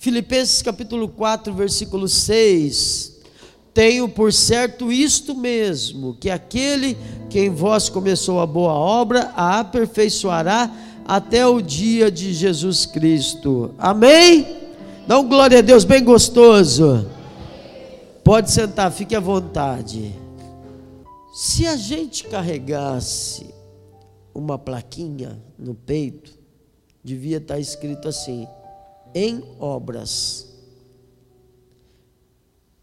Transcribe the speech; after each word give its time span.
Filipenses 0.00 0.62
capítulo 0.62 1.10
4, 1.10 1.52
versículo 1.52 2.08
6. 2.08 3.20
Tenho 3.74 4.08
por 4.08 4.32
certo 4.32 4.90
isto 4.90 5.34
mesmo, 5.34 6.14
que 6.14 6.30
aquele 6.30 6.96
que 7.28 7.38
em 7.38 7.50
vós 7.50 7.90
começou 7.90 8.40
a 8.40 8.46
boa 8.46 8.72
obra, 8.72 9.30
a 9.36 9.60
aperfeiçoará 9.60 10.74
até 11.04 11.46
o 11.46 11.60
dia 11.60 12.10
de 12.10 12.32
Jesus 12.32 12.86
Cristo. 12.86 13.74
Amém? 13.76 14.56
Dá 15.06 15.18
um 15.18 15.28
glória 15.28 15.58
a 15.58 15.60
Deus 15.62 15.84
bem 15.84 16.02
gostoso. 16.02 17.06
Pode 18.24 18.50
sentar, 18.50 18.90
fique 18.90 19.14
à 19.14 19.20
vontade. 19.20 20.14
Se 21.34 21.66
a 21.66 21.76
gente 21.76 22.24
carregasse 22.24 23.54
uma 24.34 24.58
plaquinha 24.58 25.38
no 25.58 25.74
peito, 25.74 26.32
devia 27.04 27.36
estar 27.36 27.58
escrito 27.58 28.08
assim: 28.08 28.48
em 29.14 29.42
obras. 29.58 30.46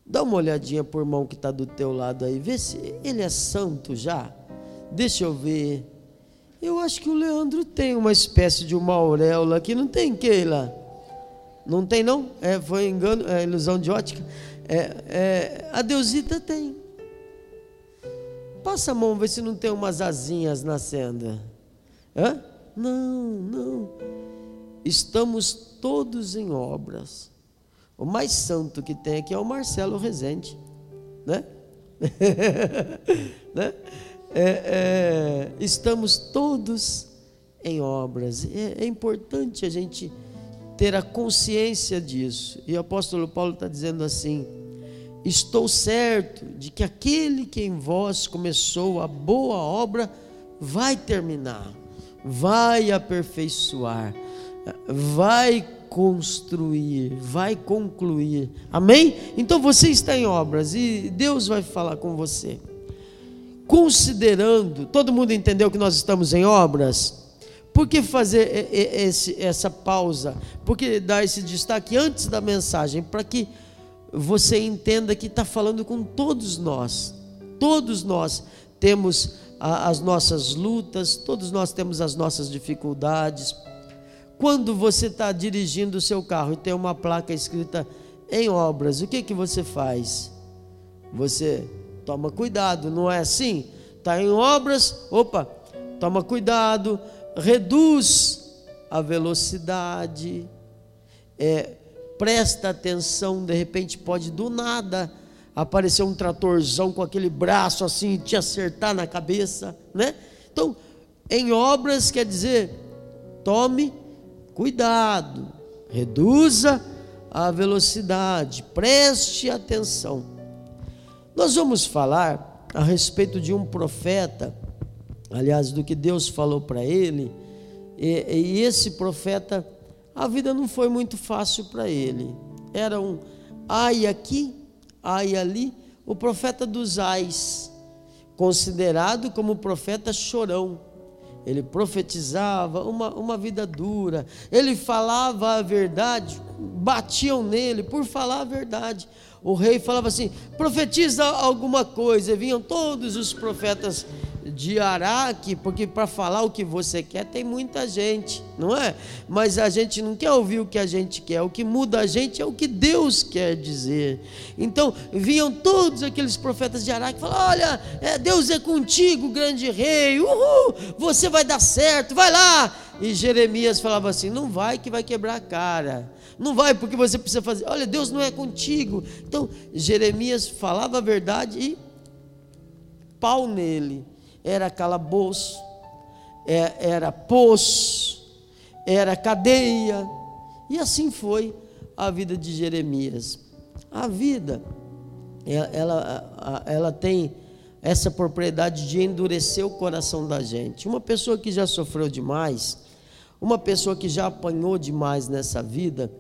Dá 0.06 0.24
uma 0.24 0.38
olhadinha 0.38 0.84
por 0.84 1.04
mão 1.04 1.26
que 1.26 1.36
está 1.36 1.52
do 1.52 1.66
teu 1.66 1.92
lado 1.92 2.24
aí, 2.24 2.40
vê 2.40 2.58
se 2.58 2.96
ele 3.04 3.22
é 3.22 3.30
santo 3.30 3.96
já. 3.96 4.34
Deixa 4.92 5.26
eu 5.26 5.34
ver. 5.34 5.86
Eu 6.62 6.80
acho 6.80 7.02
que 7.02 7.10
o 7.10 7.14
Leandro 7.14 7.66
tem 7.66 7.96
uma 7.96 8.12
espécie 8.12 8.64
de 8.66 8.76
uma 8.76 8.94
auréola 8.94 9.58
aqui, 9.58 9.76
não 9.76 9.88
tem, 9.88 10.16
Keila? 10.16 10.74
Não 11.66 11.86
tem 11.86 12.02
não? 12.02 12.32
É, 12.42 12.60
foi 12.60 12.88
engano, 12.88 13.28
é 13.28 13.44
ilusão 13.44 13.78
de 13.78 13.92
ótica. 13.92 14.24
É, 14.68 14.76
é, 15.08 15.70
a 15.74 15.82
Deusita 15.82 16.40
tem. 16.40 16.76
Passa 18.64 18.92
a 18.92 18.96
mão, 18.96 19.16
vê 19.16 19.28
se 19.28 19.42
não 19.42 19.56
tem 19.56 19.70
umas 19.70 20.02
asinhas 20.02 20.64
nascendo. 20.64 21.40
Hã? 22.16 22.42
Não, 22.76 23.24
não. 23.42 23.90
Estamos 24.88 25.54
todos 25.82 26.36
em 26.36 26.52
obras. 26.52 27.30
O 27.98 28.06
mais 28.06 28.32
santo 28.32 28.82
que 28.82 28.96
tem 28.96 29.18
aqui 29.18 29.34
é 29.34 29.38
o 29.38 29.44
Marcelo 29.44 29.98
Rezende, 29.98 30.58
né? 31.26 31.44
né? 33.54 33.74
É, 34.34 34.42
é, 34.42 35.52
estamos 35.60 36.18
todos 36.18 37.08
em 37.64 37.82
obras. 37.82 38.46
É, 38.46 38.84
é, 38.84 38.86
importante 38.86 39.66
a 39.66 39.70
gente 39.70 40.12
ter 40.78 40.96
a 40.96 41.02
consciência 41.02 42.00
disso. 42.00 42.62
E 42.68 42.76
o 42.76 42.80
apóstolo 42.80 43.28
Paulo 43.28 43.54
está 43.54 43.68
dizendo 43.68 44.04
assim: 44.04 44.48
Estou 45.26 45.68
certo 45.68 46.46
de 46.58 46.72
que 46.72 46.84
aquele 46.84 47.46
que 47.46 47.62
em 47.62 47.78
vós 47.78 48.26
começou 48.26 49.02
a 49.02 49.08
boa 49.08 49.58
obra 49.58 50.10
vai 50.62 50.96
terminar, 50.96 51.74
vai 52.24 52.92
aperfeiçoar, 52.92 54.14
vai 54.88 55.66
construir, 55.90 57.14
vai 57.20 57.56
concluir. 57.56 58.50
Amém? 58.72 59.16
Então 59.38 59.62
você 59.62 59.90
está 59.90 60.18
em 60.18 60.26
obras 60.26 60.76
e 60.76 61.12
Deus 61.16 61.48
vai 61.48 61.62
falar 61.62 61.98
com 61.98 62.16
você. 62.16 62.60
Considerando, 63.66 64.86
todo 64.86 65.12
mundo 65.12 65.32
entendeu 65.32 65.70
que 65.70 65.78
nós 65.78 65.96
estamos 65.96 66.34
em 66.34 66.46
obras? 66.46 67.26
Por 67.74 67.88
que 67.88 68.02
fazer 68.02 68.70
esse, 68.72 69.42
essa 69.42 69.70
pausa? 69.70 70.36
Por 70.66 70.78
que 70.78 71.00
dar 71.00 71.24
esse 71.24 71.42
destaque 71.42 71.98
antes 71.98 72.28
da 72.28 72.42
mensagem? 72.42 73.04
Para 73.04 73.24
que 73.24 73.48
você 74.12 74.60
entenda 74.60 75.16
que 75.16 75.28
está 75.28 75.44
falando 75.44 75.84
com 75.84 76.02
todos 76.02 76.58
nós. 76.58 77.14
Todos 77.60 78.04
nós 78.04 78.44
temos 78.80 79.36
as 79.60 80.00
nossas 80.00 80.56
lutas, 80.56 81.16
todos 81.16 81.52
nós 81.52 81.72
temos 81.72 82.00
as 82.02 82.16
nossas 82.16 82.50
dificuldades 82.50 83.56
quando 84.38 84.76
você 84.76 85.08
está 85.08 85.32
dirigindo 85.32 85.98
o 85.98 86.02
seu 86.02 86.22
carro 86.22 86.54
e 86.54 86.58
tem 86.58 86.74
uma 86.74 86.94
placa 86.94 87.34
escrita 87.34 87.88
em 88.30 88.50
obras, 88.50 89.02
o 89.02 89.08
que, 89.08 89.24
que 89.24 89.34
você 89.34 89.64
faz? 89.64 90.32
Você 91.14 91.68
toma 92.06 92.30
cuidado, 92.30 92.92
não 92.92 93.12
é 93.12 93.20
assim? 93.20 93.68
Está 93.98 94.22
em 94.22 94.30
obras, 94.30 95.08
opa, 95.10 95.46
toma 96.00 96.24
cuidado, 96.24 97.00
reduz 97.36 98.66
a 98.90 99.02
velocidade, 99.02 100.48
é, 101.38 101.72
presta 102.18 102.70
atenção, 102.70 103.46
de 103.46 103.54
repente 103.54 103.98
pode 103.98 104.32
do 104.32 104.50
nada 104.50 105.12
aparecer 105.56 106.04
um 106.04 106.14
tratorzão 106.14 106.92
com 106.92 107.02
aquele 107.02 107.30
braço 107.30 107.84
assim 107.84 108.14
e 108.14 108.18
te 108.18 108.36
acertar 108.36 108.94
na 108.94 109.08
cabeça, 109.08 109.76
né? 109.94 110.14
Então, 110.52 110.76
em 111.30 111.52
obras 111.52 112.12
quer 112.12 112.26
dizer, 112.26 112.72
tome 113.44 113.92
cuidado, 114.58 115.54
reduza 115.88 116.84
a 117.30 117.52
velocidade, 117.52 118.64
preste 118.74 119.52
atenção. 119.52 120.26
Nós 121.36 121.54
vamos 121.54 121.86
falar 121.86 122.66
a 122.74 122.84
respeito 122.84 123.40
de 123.40 123.54
um 123.54 123.64
profeta, 123.64 124.56
aliás, 125.30 125.72
do 125.72 125.84
que 125.84 125.94
Deus 125.94 126.28
falou 126.28 126.60
para 126.60 126.84
ele, 126.84 127.32
e, 128.00 128.26
e, 128.28 128.62
esse 128.62 128.92
profeta, 128.92 129.64
a 130.16 130.28
vida 130.28 130.56
não 130.56 130.68
foi 130.68 130.90
muito 130.90 131.18
fácil 131.18 131.66
para 131.66 131.88
ele. 131.88 132.36
Era 132.74 133.00
um 133.00 133.20
ai 133.70 134.08
aqui, 134.08 134.56
ai 135.04 135.36
ali, 135.36 135.72
o 136.04 136.16
profeta 136.16 136.66
dos 136.66 136.98
ais, 136.98 137.72
considerado 138.36 139.30
como 139.30 139.58
profeta 139.58 140.12
chorão 140.12 140.87
ele 141.46 141.64
profetizava 141.64 142.84
uma, 142.84 143.14
uma 143.14 143.38
vida 143.38 143.66
dura, 143.66 144.26
ele 144.52 144.76
falava 144.76 145.56
a 145.56 145.62
verdade, 145.62 146.42
batiam 146.58 147.44
nele 147.44 147.84
por 147.84 148.04
falar 148.04 148.42
a 148.42 148.46
verdade. 148.46 149.08
O 149.44 149.54
rei 149.54 149.80
falava 149.80 150.08
assim: 150.08 150.32
profetiza 150.58 151.24
alguma 151.24 151.86
coisa, 151.86 152.34
e 152.34 152.36
vinham 152.36 152.60
todos 152.60 153.16
os 153.16 153.32
profetas 153.32 154.06
de 154.58 154.80
Araque, 154.80 155.56
porque 155.56 155.86
para 155.86 156.08
falar 156.08 156.42
o 156.42 156.50
que 156.50 156.64
você 156.64 157.04
quer 157.04 157.24
tem 157.26 157.44
muita 157.44 157.88
gente, 157.88 158.44
não 158.58 158.76
é? 158.76 158.96
Mas 159.30 159.60
a 159.60 159.70
gente 159.70 160.02
não 160.02 160.16
quer 160.16 160.32
ouvir 160.32 160.60
o 160.60 160.66
que 160.66 160.80
a 160.80 160.86
gente 160.88 161.22
quer, 161.22 161.44
o 161.44 161.50
que 161.50 161.64
muda 161.64 162.00
a 162.00 162.08
gente 162.08 162.42
é 162.42 162.46
o 162.46 162.52
que 162.52 162.68
Deus 162.68 163.22
quer 163.22 163.56
dizer. 163.56 164.20
Então 164.58 164.92
vinham 165.14 165.52
todos 165.52 166.02
aqueles 166.02 166.36
profetas 166.36 166.84
de 166.84 166.92
Araque 166.92 167.20
falavam: 167.20 167.50
Olha, 167.50 167.82
é, 168.02 168.18
Deus 168.18 168.50
é 168.50 168.58
contigo, 168.58 169.30
grande 169.30 169.70
rei, 169.70 170.20
uhul, 170.20 170.74
você 170.98 171.30
vai 171.30 171.46
dar 171.46 171.60
certo, 171.60 172.16
vai 172.16 172.32
lá. 172.32 172.76
E 173.00 173.14
Jeremias 173.14 173.80
falava 173.80 174.10
assim: 174.10 174.32
Não 174.32 174.50
vai 174.50 174.80
que 174.80 174.90
vai 174.90 175.04
quebrar 175.04 175.36
a 175.36 175.40
cara. 175.40 176.12
Não 176.40 176.56
vai 176.56 176.74
porque 176.74 176.96
você 176.96 177.20
precisa 177.20 177.44
fazer. 177.44 177.64
Olha, 177.68 177.86
Deus 177.86 178.10
não 178.10 178.22
é 178.22 178.32
contigo. 178.32 179.04
Então 179.28 179.48
Jeremias 179.72 180.48
falava 180.48 180.98
a 180.98 181.02
verdade 181.02 181.60
e 181.60 181.78
pau 183.20 183.48
nele 183.48 184.17
era 184.48 184.70
calabouço, 184.70 185.62
é, 186.46 186.74
era 186.80 187.12
poço, 187.12 188.26
era 188.86 189.16
cadeia, 189.16 190.08
e 190.70 190.80
assim 190.80 191.12
foi 191.12 191.54
a 191.96 192.10
vida 192.10 192.38
de 192.38 192.54
Jeremias. 192.54 193.40
A 193.92 194.08
vida, 194.08 194.62
ela, 195.46 196.64
ela 196.66 196.92
tem 196.92 197.36
essa 197.82 198.10
propriedade 198.10 198.88
de 198.88 199.02
endurecer 199.02 199.66
o 199.66 199.72
coração 199.72 200.28
da 200.28 200.42
gente. 200.42 200.88
Uma 200.88 201.02
pessoa 201.02 201.38
que 201.38 201.52
já 201.52 201.68
sofreu 201.68 202.08
demais, 202.08 202.78
uma 203.40 203.58
pessoa 203.58 203.96
que 203.96 204.08
já 204.08 204.28
apanhou 204.28 204.78
demais 204.78 205.28
nessa 205.28 205.62
vida, 205.62 206.12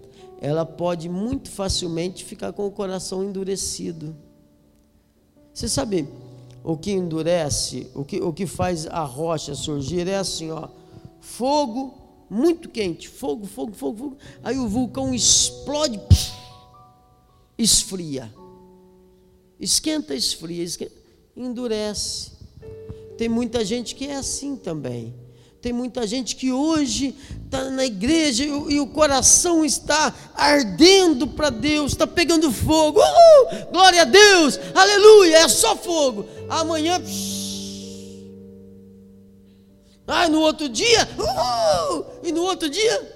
ela 0.42 0.66
pode 0.66 1.10
muito 1.10 1.50
facilmente 1.50 2.24
ficar 2.26 2.52
com 2.52 2.68
o 2.68 2.72
coração 2.72 3.24
endurecido. 3.24 4.16
Você 5.54 5.68
sabe, 5.68 6.08
o 6.68 6.76
que 6.76 6.92
endurece, 6.92 7.88
o 7.96 8.04
que, 8.04 8.22
o 8.22 8.34
que 8.34 8.46
faz 8.46 8.86
a 8.88 9.02
rocha 9.02 9.56
surgir 9.56 10.06
é 10.06 10.18
assim, 10.18 10.52
ó, 10.52 10.68
fogo 11.22 11.98
muito 12.30 12.68
quente, 12.68 13.08
fogo, 13.08 13.48
fogo, 13.48 13.72
fogo, 13.72 13.98
fogo. 13.98 14.18
Aí 14.44 14.58
o 14.58 14.68
vulcão 14.68 15.14
explode, 15.14 16.02
esfria. 17.58 18.30
Esquenta, 19.58 20.14
esfria, 20.14 20.62
esquenta, 20.62 20.92
endurece. 21.38 22.34
Tem 23.18 23.30
muita 23.30 23.64
gente 23.64 23.96
que 23.96 24.06
é 24.06 24.18
assim 24.18 24.58
também. 24.58 25.16
Tem 25.62 25.74
muita 25.74 26.06
gente 26.06 26.36
que 26.36 26.52
hoje 26.52 27.16
está 27.46 27.70
na 27.72 27.84
igreja 27.84 28.46
e 28.46 28.52
o, 28.52 28.72
e 28.72 28.80
o, 28.80 28.88
coração 28.88 29.66
está 29.66 30.14
ardendo 30.36 31.28
para 31.28 31.50
Deus, 31.50 31.94
está 31.94 32.06
pegando 32.06 32.52
fogo. 32.52 33.00
Uhul, 33.00 33.72
glória 33.72 34.04
a 34.04 34.06
Deus, 34.06 34.60
aleluia, 34.76 35.38
é 35.38 35.48
só 35.48 35.76
fogo. 35.76 36.26
Amanhã. 36.48 37.02
Ah, 40.06 40.30
no 40.30 40.42
outro 40.42 40.70
dia. 40.70 41.08
Uhul, 41.18 42.06
e 42.24 42.32
no 42.32 42.44
outro 42.44 42.70
dia. 42.70 43.16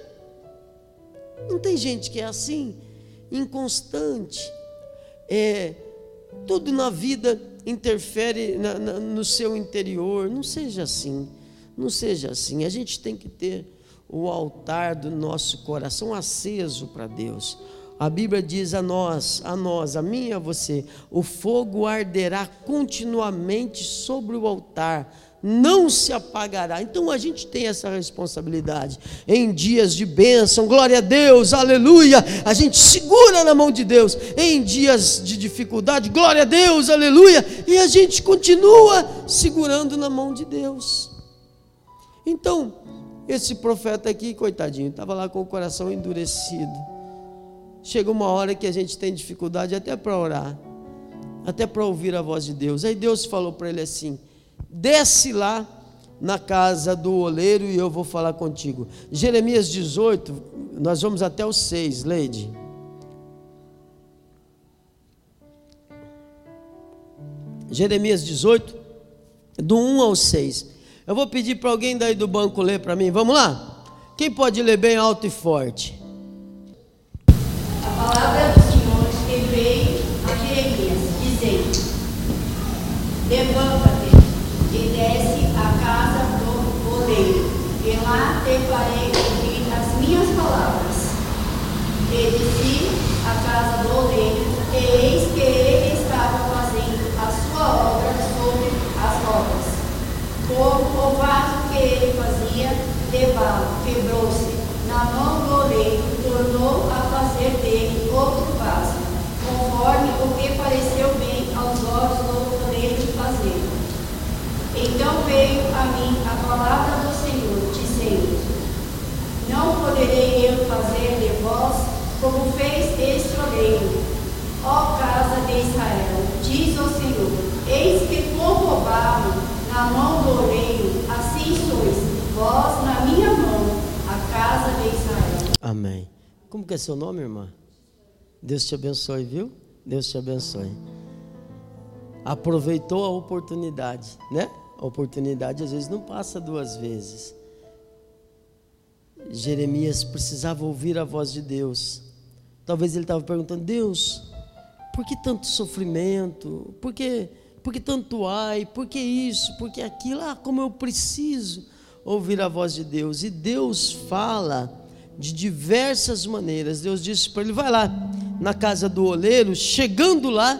Não 1.48 1.60
tem 1.60 1.78
gente 1.78 2.10
que 2.10 2.20
é 2.20 2.26
assim, 2.26 2.76
inconstante. 3.32 4.52
É, 5.30 5.76
tudo 6.48 6.72
na 6.72 6.90
vida 6.90 7.40
interfere 7.66 8.58
na, 8.58 8.80
na, 8.80 8.94
no 9.00 9.24
seu 9.24 9.56
interior. 9.56 10.28
Não 10.28 10.42
seja 10.42 10.84
assim. 10.84 11.30
Não 11.82 11.90
seja 11.90 12.30
assim. 12.30 12.64
A 12.64 12.70
gente 12.70 13.00
tem 13.00 13.18
que 13.18 13.28
ter 13.28 13.66
o 14.08 14.28
altar 14.28 14.94
do 14.94 15.10
nosso 15.10 15.64
coração 15.64 16.14
aceso 16.14 16.86
para 16.88 17.08
Deus. 17.08 17.58
A 18.00 18.08
Bíblia 18.08 18.42
diz 18.42 18.76
a 18.76 18.84
nós, 18.84 19.42
a 19.44 19.56
nós, 19.56 19.96
a 19.96 20.02
mim 20.02 20.28
e 20.28 20.34
a 20.34 20.38
você: 20.38 20.86
o 21.10 21.24
fogo 21.24 21.88
arderá 21.88 22.46
continuamente 22.46 23.84
sobre 23.84 24.36
o 24.36 24.46
altar, 24.46 25.12
não 25.42 25.90
se 25.90 26.14
apagará. 26.14 26.84
Então 26.84 27.10
a 27.10 27.18
gente 27.18 27.48
tem 27.48 27.66
essa 27.66 27.90
responsabilidade. 27.90 29.00
Em 29.28 29.52
dias 29.52 29.96
de 29.96 30.06
bênção, 30.06 30.68
glória 30.68 31.00
a 31.00 31.02
Deus, 31.02 31.52
aleluia, 31.52 32.24
a 32.46 32.54
gente 32.54 32.78
segura 32.78 33.44
na 33.44 33.56
mão 33.56 33.72
de 33.72 33.84
Deus. 33.84 34.16
Em 34.38 34.62
dias 34.62 35.20
de 35.24 35.36
dificuldade, 35.36 36.10
glória 36.10 36.44
a 36.44 36.46
Deus, 36.46 36.92
aleluia, 36.92 37.44
e 37.66 37.76
a 37.80 37.88
gente 37.88 38.22
continua 38.22 39.26
segurando 39.28 39.98
na 39.98 40.12
mão 40.12 40.32
de 40.32 40.46
Deus. 40.46 41.11
Então, 42.32 42.74
esse 43.28 43.56
profeta 43.56 44.10
aqui, 44.10 44.34
coitadinho, 44.34 44.90
estava 44.90 45.14
lá 45.14 45.30
com 45.30 45.42
o 45.42 45.46
coração 45.46 45.92
endurecido 45.92 46.92
chega 47.84 48.12
uma 48.12 48.28
hora 48.28 48.54
que 48.54 48.68
a 48.68 48.72
gente 48.72 48.98
tem 48.98 49.14
dificuldade 49.14 49.76
até 49.76 49.96
para 49.96 50.18
orar, 50.18 50.58
até 51.46 51.66
para 51.66 51.86
ouvir 51.86 52.16
a 52.16 52.22
voz 52.22 52.46
de 52.46 52.54
Deus. 52.54 52.86
Aí 52.86 52.96
Deus 52.96 53.26
falou 53.26 53.54
para 53.54 53.70
ele 53.70 53.82
assim: 53.82 54.20
desce 54.70 55.32
lá 55.32 55.68
na 56.20 56.38
casa 56.38 56.96
do 56.96 57.14
oleiro 57.14 57.66
e 57.66 57.76
eu 57.76 57.90
vou 57.90 58.04
falar 58.04 58.34
contigo. 58.34 58.88
Jeremias 59.12 59.68
18, 59.70 60.44
nós 60.74 61.02
vamos 61.02 61.22
até 61.22 61.46
o 61.46 61.52
6, 61.52 62.04
Leide. 62.04 62.50
Jeremias 67.72 68.24
18, 68.26 68.76
do 69.58 69.78
1 69.78 70.02
ao 70.02 70.16
6. 70.16 70.71
Eu 71.12 71.16
vou 71.16 71.28
pedir 71.28 71.56
para 71.56 71.70
alguém 71.70 71.98
daí 71.98 72.16
do 72.16 72.26
banco 72.26 72.62
ler 72.62 72.80
para 72.80 72.96
mim. 72.96 73.12
Vamos 73.12 73.36
lá? 73.36 73.84
Quem 74.16 74.32
pode 74.32 74.64
ler 74.64 74.78
bem 74.78 74.96
alto 74.96 75.28
e 75.28 75.30
forte? 75.30 76.00
palavra 77.84 78.54
do 78.54 78.62
Senhor 78.72 79.10
que 79.28 79.36
veio 79.54 80.00
a 80.24 80.34
Jeremias, 80.38 81.00
dizendo: 81.22 81.76
Levanta-te 83.28 84.16
e 84.72 84.88
desce 84.96 85.52
à 85.58 85.84
casa 85.84 86.24
do 86.40 86.96
oleiro, 86.96 87.52
e 87.84 87.92
lá 88.06 88.42
te 88.46 88.58
farei 88.70 89.12
ouvir 89.12 89.68
as 89.74 90.00
minhas 90.00 90.30
palavras. 90.30 91.12
E 92.10 92.32
desci 92.32 92.90
à 93.28 93.34
casa 93.44 93.84
do 93.84 93.98
oleiro, 93.98 94.46
eis 94.74 95.30
que 95.34 95.42
ele 95.42 95.94
estava 95.94 96.38
fazendo 96.56 97.04
a 97.20 97.30
sua 97.30 97.98
obra 97.98 98.14
sobre 98.14 98.72
as 98.98 99.26
rodas. 99.26 99.72
O 100.62 101.16
vaso 101.18 101.70
que 101.72 101.78
ele 101.78 102.14
fazia 102.14 102.70
barro 103.34 103.66
quebrou-se 103.84 104.62
na 104.92 105.06
mão 105.06 105.48
do 105.48 105.56
oleiro, 105.64 106.04
tornou 106.22 106.92
a 106.92 107.02
fazer 107.10 107.52
dele 107.62 108.12
outro 108.14 108.46
vaso, 108.60 109.00
conforme 109.48 110.10
o 110.22 110.36
que 110.36 110.58
pareceu 110.58 111.16
bem 111.16 111.48
aos 111.56 111.80
olhos 111.88 112.18
do 112.28 112.68
oleiro 112.68 113.02
fazer. 113.16 113.62
Então 114.76 115.24
veio 115.26 115.62
a 115.74 115.86
mim 115.98 116.18
a 116.28 116.46
palavra 116.46 117.08
do 117.08 117.14
Senhor, 117.16 117.72
dizendo: 117.74 118.38
Não 119.48 119.76
poderei 119.76 120.50
eu 120.50 120.66
fazer 120.66 121.20
de 121.20 121.42
vós 121.42 121.76
como 122.20 122.52
fez 122.52 123.00
este 123.00 123.40
oleiro, 123.40 124.04
ó 124.66 124.98
casa 124.98 125.40
de 125.48 125.62
Israel, 125.62 126.28
diz 126.44 126.78
o 126.78 126.90
Senhor: 126.90 127.32
Eis 127.68 128.10
que 128.10 128.36
como 128.38 128.78
o 128.78 128.82
barro 128.82 129.34
na 129.74 129.86
mão 129.86 130.22
do 130.24 130.44
oleiro, 130.44 131.06
assim 131.10 131.56
sois 131.56 132.12
vós 132.36 132.84
na 132.84 133.06
minha 133.06 133.30
mão 133.30 133.82
casa 134.32 134.72
de 134.82 134.88
Israel. 134.88 135.54
Amém. 135.62 136.08
Como 136.52 136.66
que 136.66 136.74
é 136.74 136.78
seu 136.78 136.98
nome, 136.98 137.22
irmã? 137.22 137.48
Deus 138.42 138.66
te 138.66 138.76
abençoe, 138.76 139.24
viu? 139.24 139.54
Deus 139.86 140.10
te 140.10 140.18
abençoe. 140.18 140.70
Aproveitou 142.26 143.06
a 143.06 143.10
oportunidade, 143.10 144.18
né? 144.30 144.52
A 144.78 144.86
oportunidade 144.86 145.64
às 145.64 145.72
vezes 145.72 145.88
não 145.88 146.02
passa 146.02 146.42
duas 146.42 146.76
vezes. 146.76 147.34
Jeremias 149.30 150.04
precisava 150.04 150.66
ouvir 150.66 150.98
a 150.98 151.06
voz 151.06 151.32
de 151.32 151.42
Deus. 151.42 152.02
Talvez 152.66 152.96
ele 152.96 153.06
estava 153.06 153.24
perguntando: 153.24 153.64
Deus, 153.64 154.30
por 154.94 155.06
que 155.06 155.16
tanto 155.24 155.48
sofrimento? 155.48 156.76
Por 156.82 156.92
que, 156.92 157.30
por 157.64 157.72
que 157.72 157.80
tanto 157.80 158.28
ai? 158.28 158.66
Por 158.66 158.88
que 158.88 159.00
isso? 159.00 159.58
Por 159.58 159.72
que 159.72 159.82
aquilo? 159.82 160.20
Ah, 160.20 160.36
como 160.36 160.60
eu 160.60 160.70
preciso 160.70 161.70
ouvir 162.04 162.42
a 162.42 162.50
voz 162.50 162.74
de 162.74 162.84
Deus. 162.84 163.24
E 163.24 163.30
Deus 163.30 163.94
fala 163.94 164.81
de 165.18 165.34
diversas 165.34 166.26
maneiras. 166.26 166.82
Deus 166.82 167.04
disse 167.04 167.30
para 167.30 167.44
ele: 167.44 167.54
vai 167.54 167.70
lá 167.70 167.92
na 168.40 168.54
casa 168.54 168.90
do 168.90 169.06
oleiro, 169.06 169.56
chegando 169.56 170.30
lá, 170.30 170.60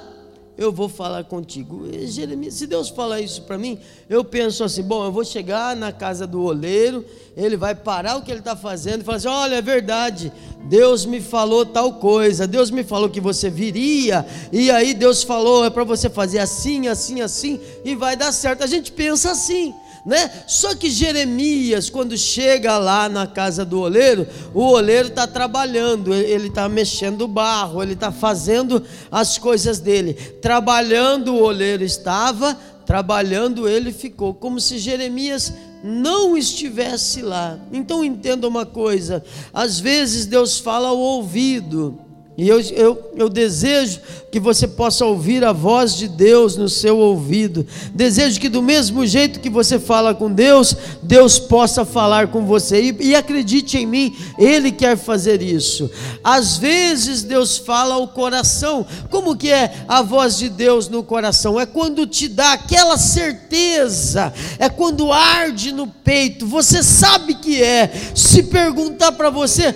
eu 0.58 0.72
vou 0.72 0.88
falar 0.88 1.24
contigo. 1.24 1.88
E 1.92 2.06
Jeremias, 2.08 2.54
se 2.54 2.68
Deus 2.68 2.90
fala 2.90 3.20
isso 3.20 3.42
para 3.44 3.58
mim, 3.58 3.80
eu 4.10 4.24
penso 4.24 4.64
assim: 4.64 4.84
bom, 4.84 5.04
eu 5.04 5.12
vou 5.12 5.26
chegar 5.26 5.76
na 5.76 5.92
casa 5.92 6.28
do 6.28 6.44
oleiro, 6.44 7.04
ele 7.36 7.58
vai 7.58 7.74
parar 7.74 8.18
o 8.18 8.22
que 8.22 8.32
ele 8.32 8.40
está 8.40 8.56
fazendo 8.56 9.02
e 9.02 9.04
falar 9.04 9.18
assim: 9.18 9.28
olha, 9.28 9.56
é 9.56 9.62
verdade, 9.62 10.32
Deus 10.66 11.06
me 11.06 11.20
falou 11.20 11.66
tal 11.66 11.94
coisa, 11.94 12.46
Deus 12.46 12.70
me 12.70 12.84
falou 12.84 13.10
que 13.10 13.20
você 13.20 13.50
viria, 13.50 14.26
e 14.52 14.70
aí 14.70 14.94
Deus 14.94 15.24
falou, 15.24 15.66
é 15.66 15.70
para 15.70 15.84
você 15.84 16.10
fazer 16.10 16.40
assim, 16.40 16.88
assim, 16.88 17.22
assim, 17.22 17.60
e 17.84 17.96
vai 17.96 18.16
dar 18.16 18.32
certo. 18.32 18.64
A 18.64 18.68
gente 18.68 18.92
pensa 18.92 19.32
assim 19.32 19.74
né? 20.06 20.44
Só 20.48 20.76
que 20.76 20.90
Jeremias, 20.90 21.90
quando 21.90 22.18
chega 22.18 22.78
lá 22.78 23.08
na 23.08 23.28
casa 23.28 23.64
do 23.64 23.80
oleiro, 23.80 24.28
o 24.54 24.64
oleiro 24.64 25.10
está 25.10 25.28
trabalhando, 25.28 26.14
ele 26.14 26.48
está 26.48 26.68
mexendo 26.68 27.22
o 27.24 27.28
barro, 27.28 27.82
ele 27.82 27.94
está 27.94 28.12
fazendo 28.12 28.84
as 29.12 29.38
coisas 29.38 29.80
dele. 29.80 30.14
Trabalhando 30.14 31.36
o 31.36 31.42
oleiro 31.42 31.84
estava, 31.84 32.58
trabalhando 32.86 33.70
ele 33.70 33.94
ficou, 33.94 34.34
como 34.34 34.60
se 34.60 34.78
Jeremias 34.78 35.54
não 35.84 36.38
estivesse 36.38 37.22
lá. 37.22 37.60
Então 37.72 38.04
entenda 38.04 38.48
uma 38.48 38.66
coisa: 38.66 39.24
às 39.54 39.80
vezes 39.80 40.26
Deus 40.26 40.60
fala 40.60 40.90
ao 40.90 40.98
ouvido 40.98 42.00
e 42.38 42.48
eu, 42.48 42.62
eu, 42.62 43.12
eu 43.18 43.30
desejo 43.30 44.00
que 44.32 44.40
você 44.40 44.66
possa 44.66 45.06
ouvir 45.06 45.44
a 45.44 45.52
voz 45.52 45.98
de 45.98 46.08
Deus 46.08 46.56
no 46.56 46.70
seu 46.70 46.98
ouvido. 46.98 47.68
Desejo 47.94 48.40
que, 48.40 48.48
do 48.48 48.62
mesmo 48.62 49.06
jeito 49.06 49.42
que 49.42 49.50
você 49.50 49.78
fala 49.78 50.16
com 50.16 50.32
Deus, 50.32 50.76
Deus 51.04 51.38
possa 51.38 51.84
falar 51.84 52.30
com 52.30 52.46
você. 52.46 52.82
E, 52.82 53.10
e 53.10 53.16
acredite 53.16 53.78
em 53.78 53.86
mim, 53.86 54.16
Ele 54.40 54.72
quer 54.72 54.98
fazer 54.98 55.42
isso. 55.42 55.92
Às 56.24 56.58
vezes 56.58 57.22
Deus 57.24 57.58
fala 57.58 57.96
ao 57.96 58.08
coração. 58.08 58.88
Como 59.10 59.36
que 59.36 59.52
é 59.52 59.84
a 59.86 60.02
voz 60.02 60.38
de 60.38 60.48
Deus 60.48 60.88
no 60.88 61.04
coração? 61.04 61.60
É 61.60 61.66
quando 61.66 62.08
te 62.08 62.30
dá 62.30 62.54
aquela 62.54 62.98
certeza, 62.98 64.34
é 64.58 64.70
quando 64.70 65.12
arde 65.12 65.74
no 65.74 65.86
peito. 65.86 66.48
Você 66.48 66.82
sabe 66.82 67.36
que 67.36 67.62
é. 67.62 67.92
Se 68.16 68.44
perguntar 68.44 69.12
para 69.12 69.30
você, 69.30 69.76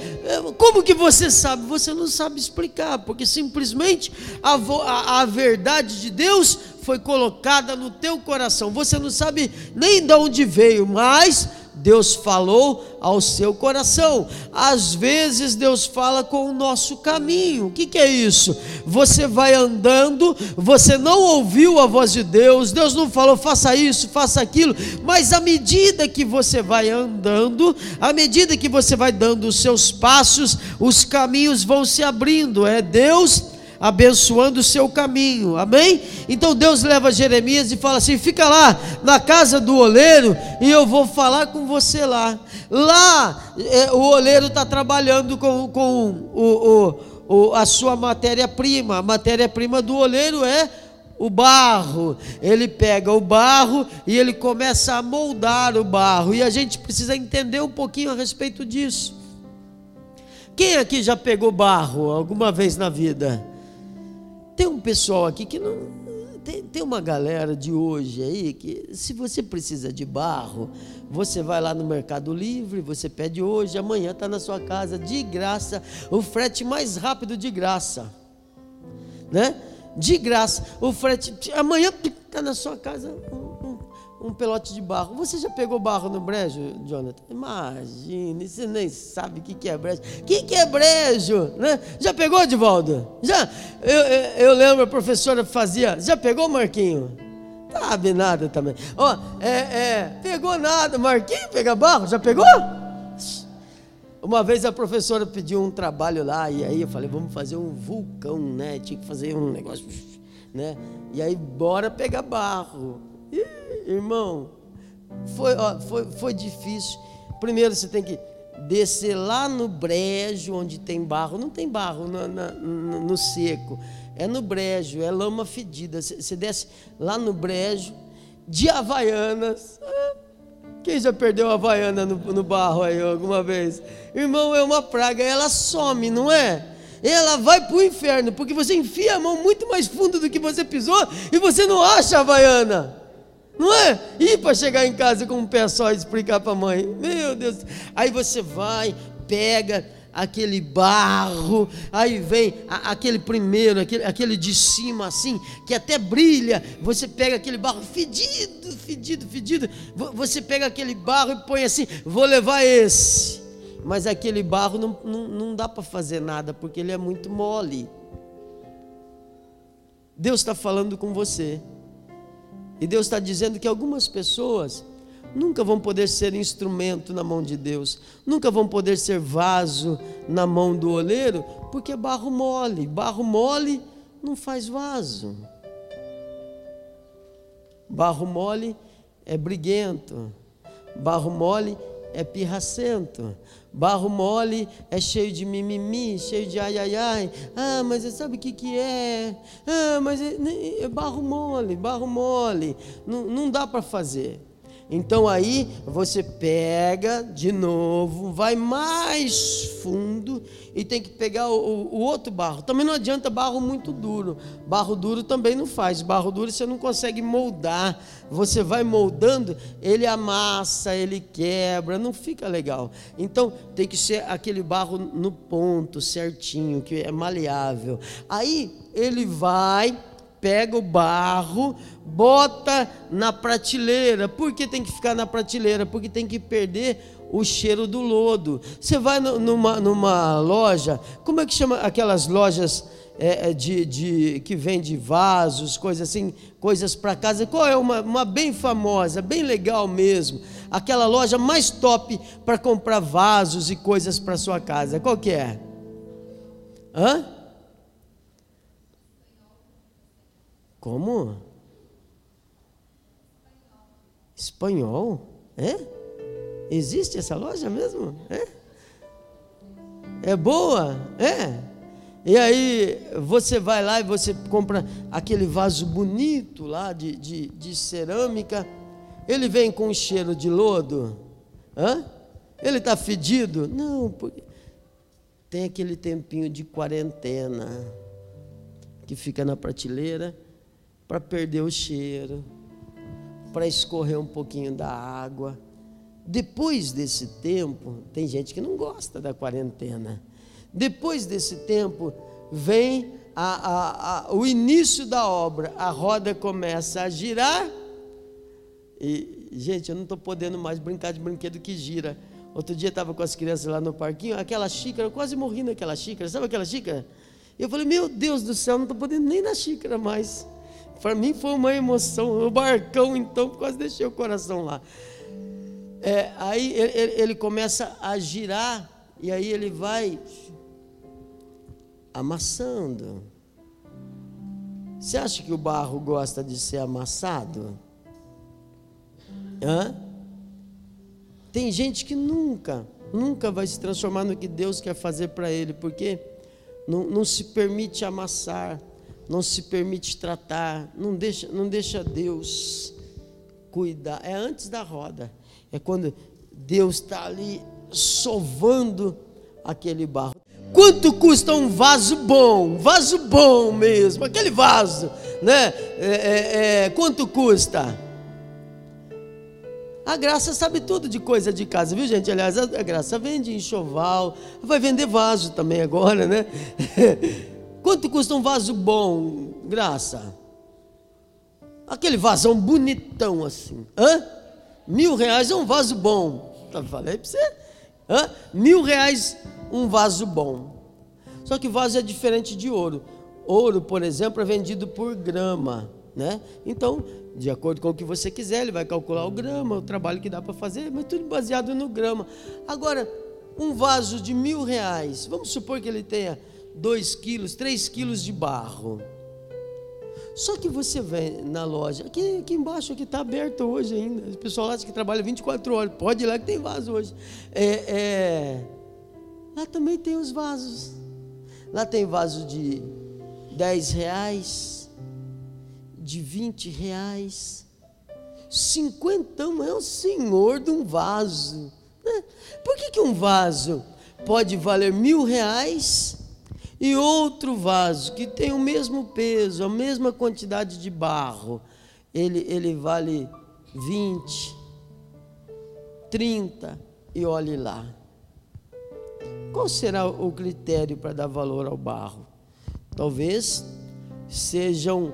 como 0.57 0.81
que 0.81 0.93
você 0.93 1.29
sabe? 1.29 1.65
Você 1.67 1.93
não 1.93 2.07
sabe 2.07 2.39
explicar, 2.39 2.99
porque 2.99 3.25
simplesmente 3.25 4.11
a, 4.41 4.55
a, 4.55 5.21
a, 5.21 5.25
verdade 5.25 6.01
de 6.01 6.09
Deus 6.09 6.57
foi 6.81 6.97
colocada 6.97 7.75
no 7.75 7.91
teu 7.91 8.17
coração. 8.19 8.71
Você 8.71 8.97
não 8.97 9.11
sabe 9.11 9.51
nem 9.75 10.05
de 10.05 10.13
onde 10.13 10.43
veio, 10.43 10.87
mas 10.87 11.47
Deus 11.77 12.15
falou 12.15 12.97
ao 12.99 13.21
seu 13.21 13.53
coração. 13.53 14.27
Às 14.51 14.95
vezes 14.95 15.55
Deus 15.55 15.85
fala 15.85 16.23
com 16.23 16.49
o 16.49 16.53
nosso 16.53 16.97
caminho. 16.97 17.67
O 17.67 17.71
que, 17.71 17.85
que, 17.85 17.97
é 17.97 18.09
isso? 18.09 18.55
Você 18.85 19.27
vai 19.27 19.53
andando, 19.53 20.35
você 20.55 20.97
não 20.97 21.19
ouviu 21.21 21.79
a 21.79 21.85
voz 21.85 22.11
de 22.11 22.23
Deus, 22.23 22.71
Deus 22.71 22.93
não 22.93 23.09
falou 23.09 23.37
faça 23.37 23.75
isso, 23.75 24.09
faça 24.09 24.41
aquilo, 24.41 24.75
mas 25.03 25.33
à 25.33 25.39
medida 25.39 26.07
que 26.07 26.25
você 26.25 26.61
vai 26.61 26.89
andando, 26.89 27.75
à 27.99 28.11
medida 28.13 28.57
que 28.57 28.69
você 28.69 28.95
vai 28.95 29.11
dando 29.11 29.47
os 29.47 29.57
seus 29.57 29.91
passos, 29.91 30.57
os 30.79 31.03
caminhos 31.05 31.63
vão 31.63 31.85
se 31.85 32.03
abrindo. 32.03 32.65
É 32.65 32.81
Deus 32.81 33.54
abençoando 33.79 34.59
o 34.59 34.63
seu 34.63 34.87
caminho, 34.89 35.57
amém? 35.57 36.01
Então 36.27 36.55
Deus 36.55 36.83
leva 36.83 37.11
Jeremias 37.11 37.71
e 37.71 37.77
fala 37.77 37.97
assim: 37.97 38.17
fica 38.17 38.47
lá 38.47 38.79
na 39.03 39.19
casa 39.19 39.59
do 39.59 39.75
oleiro 39.77 40.35
e 40.61 40.69
eu 40.69 40.85
vou 40.85 41.05
falar 41.07 41.47
com 41.47 41.65
você 41.65 42.05
lá. 42.05 42.39
Lá 42.69 43.53
é, 43.57 43.91
o 43.91 43.99
oleiro 43.99 44.47
está 44.47 44.65
trabalhando 44.65 45.37
com, 45.37 45.67
com 45.67 46.09
o, 46.33 46.99
o, 47.27 47.47
o 47.49 47.53
a 47.53 47.65
sua 47.65 47.95
matéria-prima, 47.95 48.97
a 48.97 49.01
matéria-prima 49.01 49.81
do 49.81 49.95
oleiro 49.95 50.43
é 50.43 50.69
o 51.17 51.29
barro, 51.29 52.17
ele 52.41 52.67
pega 52.67 53.11
o 53.11 53.21
barro 53.21 53.87
e 54.05 54.17
ele 54.17 54.33
começa 54.33 54.95
a 54.95 55.01
moldar 55.01 55.77
o 55.77 55.83
barro, 55.83 56.33
e 56.33 56.43
a 56.43 56.49
gente 56.49 56.77
precisa 56.77 57.15
entender 57.15 57.61
um 57.61 57.69
pouquinho 57.69 58.11
a 58.11 58.15
respeito 58.15 58.65
disso. 58.65 59.15
Quem 60.55 60.75
aqui 60.77 61.03
já 61.03 61.15
pegou 61.15 61.51
barro 61.51 62.11
alguma 62.11 62.51
vez 62.51 62.77
na 62.77 62.89
vida? 62.89 63.54
Tem 64.55 64.67
um 64.67 64.79
pessoal 64.79 65.25
aqui 65.25 65.45
que 65.45 65.59
não 65.59 66.05
tem, 66.45 66.61
tem 66.61 66.83
uma 66.83 67.01
galera 67.01 67.55
de 67.55 67.73
hoje 67.73 68.21
aí 68.21 68.53
que, 68.53 68.89
se 68.93 69.13
você 69.13 69.41
precisa 69.41 69.91
de 69.91 70.05
barro, 70.05 70.69
você 71.09 71.41
vai 71.41 71.59
lá 71.59 71.73
no 71.73 71.83
Mercado 71.83 72.31
Livre, 72.31 72.81
você 72.81 73.09
pede 73.09 73.41
hoje, 73.41 73.77
amanhã 73.77 74.11
está 74.11 74.27
na 74.27 74.39
sua 74.39 74.59
casa, 74.59 74.99
de 74.99 75.23
graça, 75.23 75.81
o 76.11 76.21
frete 76.21 76.63
mais 76.63 76.97
rápido 76.97 77.35
de 77.35 77.49
graça, 77.49 78.13
né? 79.31 79.59
De 79.97 80.17
graça, 80.19 80.63
o 80.79 80.91
frete, 80.93 81.51
amanhã 81.53 81.91
está 82.03 82.43
na 82.43 82.53
sua 82.53 82.77
casa 82.77 83.15
um 84.25 84.33
pelote 84.33 84.73
de 84.73 84.81
barro. 84.81 85.15
Você 85.15 85.37
já 85.37 85.49
pegou 85.49 85.79
barro 85.79 86.09
no 86.09 86.19
brejo, 86.19 86.59
Jonathan? 86.85 87.23
Imagine, 87.29 88.47
você 88.47 88.65
nem 88.65 88.89
sabe 88.89 89.39
o 89.39 89.43
que 89.43 89.69
é 89.69 89.77
brejo. 89.77 90.01
O 90.19 90.23
que 90.23 90.55
é 90.55 90.65
brejo? 90.65 91.53
Né? 91.57 91.79
Já 91.99 92.13
pegou, 92.13 92.45
Divaldo? 92.45 93.07
Já? 93.21 93.47
Eu, 93.81 93.95
eu, 93.95 94.21
eu, 94.47 94.53
lembro, 94.53 94.83
a 94.83 94.87
professora 94.87 95.45
fazia. 95.45 95.99
Já 95.99 96.17
pegou, 96.17 96.49
Marquinho? 96.49 97.15
Sabe 97.71 98.13
nada 98.13 98.49
também. 98.49 98.73
Ó, 98.97 99.15
é, 99.39 99.49
é, 99.49 100.19
pegou 100.23 100.57
nada. 100.57 100.97
Marquinho 100.97 101.47
pega 101.49 101.75
barro? 101.75 102.07
Já 102.07 102.17
pegou? 102.17 102.45
Uma 104.23 104.41
vez 104.41 104.65
a 104.65 104.71
professora 104.71 105.23
pediu 105.23 105.61
um 105.61 105.69
trabalho 105.69 106.23
lá, 106.23 106.49
e 106.49 106.65
aí 106.65 106.81
eu 106.81 106.87
falei, 106.87 107.07
vamos 107.07 107.31
fazer 107.31 107.57
um 107.57 107.75
vulcão, 107.75 108.39
né? 108.39 108.79
Tinha 108.79 108.99
que 108.99 109.05
fazer 109.05 109.35
um 109.35 109.51
negócio, 109.51 109.85
né? 110.51 110.75
E 111.13 111.21
aí, 111.21 111.35
bora 111.35 111.91
pegar 111.91 112.23
barro. 112.23 113.14
Irmão, 113.85 114.51
foi, 115.35 115.55
ó, 115.55 115.79
foi, 115.79 116.05
foi 116.11 116.33
difícil. 116.33 116.99
Primeiro 117.39 117.75
você 117.75 117.87
tem 117.87 118.03
que 118.03 118.19
descer 118.67 119.15
lá 119.15 119.47
no 119.47 119.67
brejo 119.67 120.53
onde 120.53 120.79
tem 120.79 121.03
barro. 121.03 121.37
Não 121.37 121.49
tem 121.49 121.67
barro 121.67 122.07
no, 122.07 122.27
no, 122.27 122.99
no 123.01 123.17
seco, 123.17 123.79
é 124.15 124.27
no 124.27 124.41
brejo, 124.41 125.01
é 125.01 125.11
lama 125.11 125.45
fedida. 125.45 126.01
Você 126.01 126.35
desce 126.35 126.67
lá 126.99 127.17
no 127.17 127.33
brejo 127.33 127.93
de 128.47 128.69
Havaianas. 128.69 129.79
Quem 130.83 130.99
já 130.99 131.11
perdeu 131.11 131.49
a 131.49 131.55
Havaiana 131.55 132.05
no, 132.05 132.15
no 132.15 132.43
barro 132.43 132.83
aí 132.83 133.01
alguma 133.01 133.41
vez? 133.41 133.81
Irmão, 134.13 134.55
é 134.55 134.63
uma 134.63 134.81
praga, 134.81 135.23
ela 135.23 135.49
some, 135.49 136.09
não 136.09 136.31
é? 136.31 136.73
ela 137.03 137.37
vai 137.37 137.61
para 137.65 137.75
o 137.75 137.83
inferno, 137.83 138.31
porque 138.31 138.53
você 138.53 138.73
enfia 138.73 139.15
a 139.15 139.19
mão 139.19 139.43
muito 139.43 139.67
mais 139.67 139.87
fundo 139.87 140.19
do 140.19 140.29
que 140.29 140.39
você 140.39 140.63
pisou 140.63 141.07
e 141.31 141.37
você 141.37 141.67
não 141.67 141.81
acha 141.81 142.17
a 142.17 142.21
Havaiana. 142.21 142.94
Não 143.57 143.73
é? 143.73 143.99
E 144.19 144.37
para 144.37 144.53
chegar 144.53 144.85
em 144.85 144.93
casa 144.93 145.25
com 145.25 145.37
um 145.37 145.47
pé 145.47 145.67
só 145.67 145.91
e 145.91 145.95
explicar 145.95 146.39
para 146.39 146.51
a 146.51 146.55
mãe. 146.55 146.85
Meu 146.85 147.35
Deus. 147.35 147.57
Aí 147.95 148.11
você 148.11 148.41
vai, 148.41 148.93
pega 149.27 149.85
aquele 150.15 150.61
barro, 150.61 151.67
aí 151.91 152.19
vem 152.19 152.53
aquele 152.69 153.19
primeiro, 153.19 153.81
aquele, 153.81 154.05
aquele 154.05 154.37
de 154.37 154.55
cima 154.55 155.07
assim, 155.07 155.39
que 155.67 155.73
até 155.73 155.97
brilha. 155.97 156.63
Você 156.81 157.07
pega 157.07 157.35
aquele 157.35 157.57
barro 157.57 157.81
fedido, 157.81 158.71
fedido, 158.71 159.27
fedido. 159.27 159.69
Você 160.13 160.41
pega 160.41 160.65
aquele 160.65 160.95
barro 160.95 161.33
e 161.33 161.47
põe 161.47 161.63
assim: 161.63 161.85
vou 162.05 162.25
levar 162.25 162.63
esse. 162.63 163.43
Mas 163.83 164.07
aquele 164.07 164.41
barro 164.41 164.79
não, 164.79 164.99
não, 165.03 165.27
não 165.27 165.55
dá 165.55 165.69
para 165.69 165.83
fazer 165.83 166.19
nada, 166.19 166.53
porque 166.53 166.79
ele 166.79 166.91
é 166.91 166.97
muito 166.97 167.29
mole. 167.29 167.87
Deus 170.17 170.39
está 170.39 170.55
falando 170.55 170.97
com 170.97 171.13
você. 171.13 171.61
E 172.79 172.87
Deus 172.87 173.05
está 173.05 173.19
dizendo 173.19 173.59
que 173.59 173.67
algumas 173.67 174.07
pessoas 174.07 174.83
nunca 175.35 175.63
vão 175.63 175.79
poder 175.79 176.07
ser 176.07 176.33
instrumento 176.33 177.13
na 177.13 177.23
mão 177.23 177.43
de 177.43 177.57
Deus, 177.57 177.99
nunca 178.25 178.49
vão 178.49 178.67
poder 178.67 178.97
ser 178.97 179.19
vaso 179.19 179.99
na 180.27 180.47
mão 180.47 180.75
do 180.75 180.91
oleiro, 180.91 181.43
porque 181.71 181.91
é 181.91 181.97
barro 181.97 182.31
mole. 182.31 182.87
Barro 182.87 183.23
mole 183.23 183.81
não 184.23 184.35
faz 184.35 184.67
vaso. 184.67 185.35
Barro 187.89 188.25
mole 188.25 188.75
é 189.25 189.37
briguento. 189.37 190.31
Barro 190.95 191.29
mole 191.29 191.77
é 191.93 191.94
pirracento. 192.23 193.35
Barro 193.71 194.09
mole 194.09 194.69
é 194.89 195.01
cheio 195.01 195.31
de 195.31 195.43
mimimi, 195.43 196.17
cheio 196.17 196.47
de 196.47 196.59
ai 196.59 196.77
ai 196.77 196.95
ai. 196.95 197.31
Ah, 197.55 197.83
mas 197.83 198.03
você 198.03 198.11
sabe 198.11 198.37
o 198.37 198.39
que, 198.39 198.53
que 198.53 198.77
é? 198.77 199.35
Ah, 199.67 199.99
mas 200.01 200.21
é, 200.21 200.37
é 200.79 200.87
barro 200.87 201.21
mole, 201.21 201.75
barro 201.75 202.07
mole. 202.07 202.77
Não, 203.05 203.25
não 203.25 203.49
dá 203.49 203.67
para 203.67 203.81
fazer. 203.81 204.39
Então 204.89 205.27
aí 205.27 205.67
você 205.85 206.21
pega 206.21 207.23
de 207.23 207.51
novo, 207.51 208.31
vai 208.31 208.55
mais 208.55 209.79
fundo 209.81 210.43
e 210.75 210.83
tem 210.83 211.01
que 211.01 211.09
pegar 211.09 211.49
o, 211.49 211.87
o, 211.87 212.01
outro 212.01 212.29
barro. 212.29 212.61
Também 212.61 212.85
não 212.85 212.93
adianta 212.93 213.29
barro 213.29 213.61
muito 213.61 213.93
duro. 213.93 214.37
Barro 214.67 214.93
duro 214.93 215.23
também 215.23 215.55
não 215.55 215.65
faz. 215.65 216.01
Barro 216.01 216.31
duro 216.31 216.51
você 216.51 216.65
não 216.65 216.77
consegue 216.77 217.21
moldar. 217.21 217.97
Você 218.29 218.61
vai 218.61 218.83
moldando, 218.83 219.55
ele 219.81 220.05
amassa, 220.05 220.93
ele 220.93 221.21
quebra, 221.21 221.97
não 221.97 222.11
fica 222.11 222.47
legal. 222.49 222.91
Então 223.17 223.53
tem 223.73 223.87
que 223.87 223.95
ser 223.95 224.25
aquele 224.27 224.61
barro 224.61 224.97
no 224.97 225.31
ponto, 225.31 226.01
certinho, 226.01 226.81
que 226.81 227.01
é 227.01 227.11
maleável. 227.11 227.97
Aí 228.27 228.75
ele 228.93 229.25
vai 229.25 229.97
pega 230.41 230.77
o 230.77 230.81
barro, 230.81 231.75
bota 232.05 232.87
na 233.09 233.33
prateleira. 233.33 234.27
Por 234.27 234.53
que 234.53 234.67
tem 234.67 234.83
que 234.83 234.91
ficar 234.91 235.15
na 235.15 235.25
prateleira? 235.25 235.87
Porque 235.87 236.07
tem 236.07 236.27
que 236.27 236.37
perder 236.37 237.15
o 237.35 237.43
cheiro 237.43 237.85
do 237.85 237.99
lodo. 237.99 238.61
Você 238.79 238.97
vai 238.97 239.19
numa, 239.19 239.79
numa 239.79 240.39
loja, 240.39 240.99
como 241.23 241.41
é 241.41 241.45
que 241.45 241.53
chama 241.53 241.77
aquelas 241.79 242.27
lojas 242.27 242.85
é, 243.19 243.49
é, 243.49 243.53
de, 243.53 243.85
de, 243.85 244.39
que 244.39 244.55
vende 244.55 244.95
vasos, 244.95 245.77
coisas 245.77 246.07
assim, 246.07 246.33
coisas 246.61 246.95
para 246.95 247.15
casa? 247.15 247.45
Qual 247.45 247.65
é 247.65 247.75
uma, 247.75 248.01
uma 248.01 248.23
bem 248.23 248.53
famosa, 248.53 249.21
bem 249.21 249.43
legal 249.43 249.85
mesmo? 249.85 250.39
Aquela 250.71 251.07
loja 251.07 251.37
mais 251.37 251.69
top 251.69 252.17
para 252.45 252.57
comprar 252.57 252.99
vasos 253.01 253.69
e 253.69 253.75
coisas 253.75 254.17
para 254.17 254.37
sua 254.37 254.61
casa. 254.61 254.99
Qual 254.99 255.17
que 255.17 255.31
é? 255.31 255.59
Hã? 256.93 257.25
Como? 260.79 261.35
Espanhol? 264.33 265.19
É? 265.57 265.94
Existe 266.69 267.17
essa 267.17 267.35
loja 267.35 267.69
mesmo? 267.69 268.15
É? 268.29 268.47
É 270.31 270.35
boa? 270.35 270.95
É? 271.19 271.59
E 272.25 272.35
aí 272.37 272.99
você 273.21 273.59
vai 273.59 273.83
lá 273.83 273.99
e 273.99 274.03
você 274.03 274.33
compra 274.49 274.83
aquele 275.11 275.45
vaso 275.45 275.85
bonito 275.85 276.65
lá 276.65 276.91
de, 276.91 277.15
de, 277.15 277.47
de 277.49 277.75
cerâmica. 277.75 278.65
Ele 279.27 279.47
vem 279.47 279.71
com 279.71 279.93
cheiro 279.93 280.35
de 280.35 280.49
lodo? 280.49 281.15
Hã? 281.77 282.03
Ele 282.61 282.79
está 282.79 282.95
fedido? 282.95 283.67
Não, 283.67 284.09
porque 284.09 284.43
tem 285.49 285.65
aquele 285.65 285.95
tempinho 285.95 286.49
de 286.49 286.63
quarentena 286.63 287.67
que 289.05 289.15
fica 289.15 289.45
na 289.45 289.55
prateleira 289.55 290.35
para 291.07 291.19
perder 291.19 291.61
o 291.61 291.69
cheiro, 291.69 292.43
para 293.53 293.67
escorrer 293.67 294.19
um 294.19 294.25
pouquinho 294.25 294.73
da 294.73 294.89
água. 294.89 295.57
Depois 296.25 296.91
desse 296.91 297.27
tempo, 297.41 297.99
tem 298.11 298.27
gente 298.27 298.53
que 298.53 298.61
não 298.61 298.75
gosta 298.75 299.21
da 299.21 299.33
quarentena. 299.33 300.21
Depois 300.73 301.25
desse 301.25 301.57
tempo, 301.67 302.11
vem 302.51 303.13
a, 303.35 303.43
a, 303.43 304.19
a, 304.29 304.33
o 304.33 304.45
início 304.45 305.05
da 305.05 305.27
obra, 305.27 305.73
a 305.77 305.89
roda 305.89 306.33
começa 306.33 307.01
a 307.01 307.09
girar. 307.09 307.69
E, 308.99 309.49
gente, 309.51 309.89
eu 309.89 309.95
não 309.95 310.03
estou 310.03 310.17
podendo 310.17 310.57
mais 310.57 310.79
brincar 310.79 311.11
de 311.11 311.19
brinquedo 311.19 311.59
que 311.59 311.77
gira. 311.77 312.17
Outro 312.55 312.75
dia 312.75 312.89
estava 312.89 313.13
com 313.13 313.21
as 313.21 313.35
crianças 313.35 313.65
lá 313.65 313.81
no 313.81 313.93
parquinho, 313.93 314.39
aquela 314.39 314.69
xícara, 314.69 315.07
eu 315.07 315.11
quase 315.11 315.35
morri 315.35 315.61
naquela 315.61 315.95
xícara, 315.95 316.29
sabe 316.29 316.45
aquela 316.45 316.63
xícara? 316.63 317.05
Eu 317.59 317.69
falei, 317.69 317.85
meu 317.85 318.07
Deus 318.07 318.43
do 318.43 318.53
céu, 318.53 318.77
não 318.77 318.85
estou 318.85 318.97
podendo 318.97 319.27
nem 319.27 319.41
na 319.41 319.53
xícara 319.53 319.97
mais. 319.97 320.47
Para 321.01 321.13
mim 321.13 321.33
foi 321.33 321.51
uma 321.51 321.73
emoção. 321.73 322.47
O 322.47 322.49
barcão, 322.49 323.15
então, 323.15 323.49
quase 323.49 323.77
deixei 323.77 324.05
o 324.05 324.11
coração 324.11 324.63
lá. 324.63 324.81
É, 326.05 326.31
aí 326.37 326.71
ele, 326.73 327.21
ele 327.21 327.35
começa 327.35 327.97
a 327.99 328.17
girar, 328.19 328.89
e 329.19 329.31
aí 329.31 329.51
ele 329.51 329.69
vai 329.69 330.19
amassando. 332.13 333.23
Você 334.99 335.17
acha 335.17 335.41
que 335.41 335.51
o 335.51 335.57
barro 335.57 335.99
gosta 335.99 336.43
de 336.43 336.59
ser 336.59 336.77
amassado? 336.77 337.77
Hã? 339.63 339.95
Tem 341.51 341.71
gente 341.71 342.05
que 342.05 342.15
nunca, 342.15 342.85
nunca 343.11 343.51
vai 343.51 343.65
se 343.65 343.79
transformar 343.79 344.23
no 344.23 344.37
que 344.37 344.47
Deus 344.47 344.79
quer 344.79 344.93
fazer 344.93 345.29
para 345.29 345.51
ele, 345.51 345.73
porque 345.73 346.19
não, 346.87 347.03
não 347.03 347.25
se 347.25 347.45
permite 347.45 348.05
amassar 348.05 348.79
não 349.27 349.41
se 349.41 349.63
permite 349.63 350.17
tratar, 350.17 350.91
não 350.95 351.15
deixa, 351.15 351.47
não 351.47 351.67
deixa 351.67 352.03
Deus 352.03 352.93
cuidar. 353.71 354.21
É 354.23 354.33
antes 354.33 354.69
da 354.69 354.83
roda, 354.83 355.31
é 355.75 355.79
quando 355.79 356.13
Deus 356.51 356.95
está 356.95 357.25
ali 357.25 357.61
sovando 357.91 359.17
aquele 359.63 360.05
barro. 360.05 360.35
Quanto 360.73 361.13
custa 361.13 361.53
um 361.53 361.69
vaso 361.69 362.17
bom? 362.17 362.77
Vaso 362.77 363.17
bom 363.27 363.71
mesmo, 363.71 364.25
aquele 364.25 364.51
vaso, 364.51 365.09
né? 365.41 365.73
É, 365.97 366.05
é, 366.07 366.85
é, 366.85 366.89
quanto 366.89 367.25
custa? 367.25 367.97
A 370.05 370.17
graça 370.17 370.53
sabe 370.53 370.81
tudo 370.81 371.09
de 371.09 371.19
coisa 371.19 371.51
de 371.51 371.65
casa, 371.65 371.95
viu 371.95 372.05
gente? 372.05 372.29
Aliás, 372.29 372.57
a 372.57 372.83
graça 372.83 373.17
vende 373.17 373.55
enxoval, 373.55 374.37
vai 374.61 374.79
vender 374.79 375.07
vaso 375.07 375.51
também 375.53 375.81
agora, 375.81 376.27
né? 376.27 376.45
Quanto 377.81 378.09
custa 378.09 378.35
um 378.35 378.41
vaso 378.41 378.73
bom, 378.73 379.53
graça? 379.65 380.33
Aquele 381.87 382.17
vasão 382.17 382.55
bonitão 382.55 383.45
assim. 383.45 383.85
Hã? 383.97 384.34
Mil 384.87 385.15
reais 385.15 385.51
é 385.51 385.55
um 385.55 385.65
vaso 385.65 385.95
bom. 385.95 386.67
Tá, 386.71 386.83
falei 386.83 387.17
para 387.17 387.27
você. 387.27 387.53
Hã? 388.09 388.29
Mil 388.53 388.81
reais 388.81 389.37
um 389.71 389.87
vaso 389.87 390.25
bom. 390.25 390.75
Só 391.43 391.57
que 391.57 391.67
vaso 391.67 391.97
é 391.97 392.01
diferente 392.01 392.55
de 392.55 392.69
ouro. 392.69 393.03
Ouro, 393.45 393.81
por 393.81 394.03
exemplo, 394.03 394.41
é 394.41 394.45
vendido 394.45 394.87
por 394.87 395.15
grama. 395.15 395.89
Né? 396.15 396.39
Então, 396.65 397.03
de 397.35 397.49
acordo 397.49 397.81
com 397.81 397.89
o 397.89 397.93
que 397.93 398.03
você 398.03 398.31
quiser, 398.31 398.61
ele 398.61 398.71
vai 398.71 398.85
calcular 398.85 399.25
o 399.25 399.31
grama, 399.31 399.77
o 399.77 399.81
trabalho 399.81 400.21
que 400.21 400.29
dá 400.29 400.41
para 400.41 400.53
fazer, 400.53 400.89
mas 400.91 401.05
tudo 401.05 401.25
baseado 401.25 401.75
no 401.75 401.89
grama. 401.89 402.25
Agora, 402.67 403.09
um 403.57 403.73
vaso 403.73 404.19
de 404.21 404.33
mil 404.33 404.63
reais, 404.63 405.25
vamos 405.25 405.49
supor 405.49 405.81
que 405.81 405.87
ele 405.87 406.03
tenha 406.03 406.39
dois 406.73 407.15
quilos, 407.15 407.55
três 407.55 407.89
quilos 407.89 408.23
de 408.23 408.31
barro. 408.31 409.01
Só 410.35 410.57
que 410.57 410.67
você 410.67 410.99
vem 410.99 411.41
na 411.43 411.63
loja, 411.63 412.05
aqui, 412.05 412.39
aqui 412.39 412.55
embaixo 412.55 412.91
aqui 412.91 413.03
está 413.03 413.19
aberto 413.19 413.63
hoje 413.63 413.95
ainda. 413.95 414.31
O 414.31 414.37
pessoal 414.37 414.69
acha 414.69 414.85
que 414.85 414.91
trabalha 414.91 415.23
24 415.23 415.73
horas. 415.73 415.93
Pode 415.97 416.25
ir 416.25 416.27
lá 416.27 416.37
que 416.37 416.45
tem 416.45 416.59
vaso 416.59 416.91
hoje. 416.91 417.15
É, 417.53 417.65
é, 417.65 418.65
lá 419.55 419.65
também 419.65 419.97
tem 419.97 420.17
os 420.17 420.31
vasos. 420.31 420.91
Lá 421.71 421.85
tem 421.85 422.05
vaso 422.05 422.45
de 422.47 422.81
10 423.55 423.91
reais, 423.91 424.89
de 425.97 426.19
20 426.19 426.69
reais. 426.69 427.65
Cinquentão 428.49 429.63
é 429.63 429.73
o 429.73 429.79
senhor 429.79 430.59
de 430.59 430.69
um 430.69 430.83
vaso. 430.83 431.71
Né? 432.03 432.23
Por 432.61 432.75
que, 432.75 432.91
que 432.91 432.99
um 432.99 433.13
vaso 433.13 433.81
pode 434.25 434.57
valer 434.57 434.91
mil 434.91 435.23
reais 435.23 436.24
e 436.79 436.95
outro 436.95 437.55
vaso 437.55 438.13
que 438.13 438.27
tem 438.27 438.51
o 438.51 438.59
mesmo 438.59 439.05
peso, 439.05 439.63
a 439.63 439.69
mesma 439.69 440.11
quantidade 440.11 440.79
de 440.79 440.89
barro, 440.89 441.61
ele, 442.13 442.45
ele 442.49 442.75
vale 442.75 443.29
20, 443.73 444.55
30 446.11 446.79
e 447.13 447.25
olhe 447.25 447.55
lá. 447.55 447.85
Qual 449.53 449.69
será 449.69 450.05
o 450.05 450.31
critério 450.31 450.97
para 450.97 451.13
dar 451.13 451.27
valor 451.27 451.65
ao 451.65 451.77
barro? 451.77 452.27
Talvez 452.95 453.65
sejam 454.27 455.13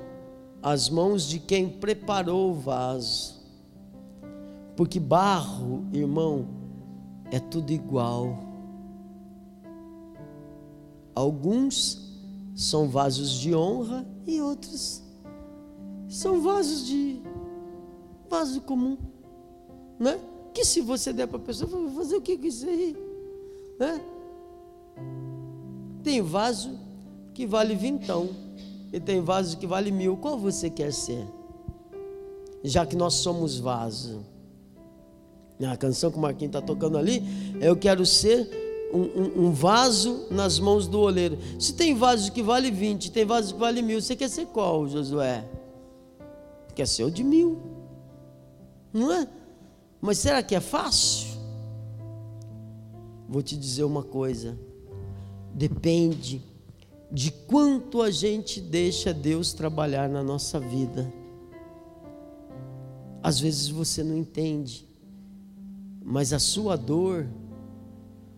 as 0.64 0.90
mãos 0.90 1.28
de 1.28 1.40
quem 1.40 1.70
preparou 1.70 2.52
o 2.52 2.56
vaso. 2.56 3.40
Porque 4.76 5.00
barro, 5.00 5.86
irmão, 5.94 6.48
é 7.32 7.40
tudo 7.40 7.72
igual 7.72 8.51
Alguns 11.14 12.10
são 12.56 12.88
vasos 12.88 13.32
de 13.32 13.56
honra 13.56 14.06
e 14.26 14.42
outros 14.42 15.02
são 16.08 16.42
vasos 16.42 16.86
de 16.86 17.22
vaso 18.30 18.62
comum, 18.62 18.98
né? 19.98 20.20
Que 20.54 20.66
se 20.66 20.82
você 20.82 21.14
der 21.14 21.28
para 21.28 21.38
a 21.38 21.42
pessoa, 21.42 21.70
vai 21.70 21.96
fazer 21.96 22.16
o 22.18 22.22
que 22.22 22.38
com 22.38 22.46
isso 22.46 22.68
aí, 22.68 22.98
né? 23.80 24.02
Tem 26.04 26.22
vaso 26.22 26.78
que 27.34 27.46
vale 27.46 27.76
vintão 27.76 28.30
e 28.92 29.00
tem 29.00 29.22
vaso 29.22 29.58
que 29.58 29.66
vale 29.66 29.92
mil. 29.92 30.18
Qual 30.18 30.38
você 30.38 30.70
quer 30.70 30.92
ser? 30.92 31.26
Já 32.64 32.86
que 32.86 32.96
nós 32.96 33.16
somos 33.16 33.58
vaso. 33.58 34.26
A 35.70 35.78
canção 35.78 36.12
que 36.12 36.18
o 36.18 36.22
Marquinhos 36.22 36.50
está 36.50 36.62
tocando 36.62 36.98
ali, 36.98 37.24
eu 37.62 37.78
quero 37.78 38.06
ser 38.06 38.50
um, 38.94 39.48
um, 39.48 39.52
vaso 39.52 40.28
nas 40.30 40.60
mãos 40.60 40.88
do 40.88 41.00
oleiro. 41.00 41.38
Se 41.60 41.74
tem 41.74 41.96
vaso 41.96 42.32
que 42.32 42.42
vale 42.42 42.70
20, 42.70 43.12
tem 43.12 43.26
vaso 43.26 43.54
que 43.54 43.60
vale 43.60 43.82
mil, 43.82 44.02
você 44.02 44.16
quer 44.16 44.30
ser 44.30 44.48
qual, 44.48 44.88
Josué? 44.88 45.48
Quer 46.76 46.88
ser 46.88 47.04
o 47.04 47.12
de 47.12 47.24
mil, 47.24 47.62
não 48.94 49.12
é? 49.12 49.28
Mas 50.00 50.18
será 50.18 50.42
que 50.42 50.56
é 50.56 50.60
fácil? 50.60 51.30
Vou 53.28 53.42
te 53.42 53.56
dizer 53.56 53.84
uma 53.84 54.04
coisa: 54.04 54.58
depende 55.54 56.42
de 57.12 57.32
quanto 57.32 58.02
a 58.02 58.10
gente 58.10 58.62
deixa 58.62 59.14
Deus 59.14 59.54
trabalhar 59.54 60.10
na 60.10 60.24
nossa 60.24 60.60
vida. 60.60 61.12
Às 63.22 63.40
vezes 63.40 63.68
você 63.68 64.04
não 64.04 64.18
entende, 64.18 64.88
mas 66.04 66.34
a 66.34 66.40
sua 66.40 66.76
dor 66.76 67.28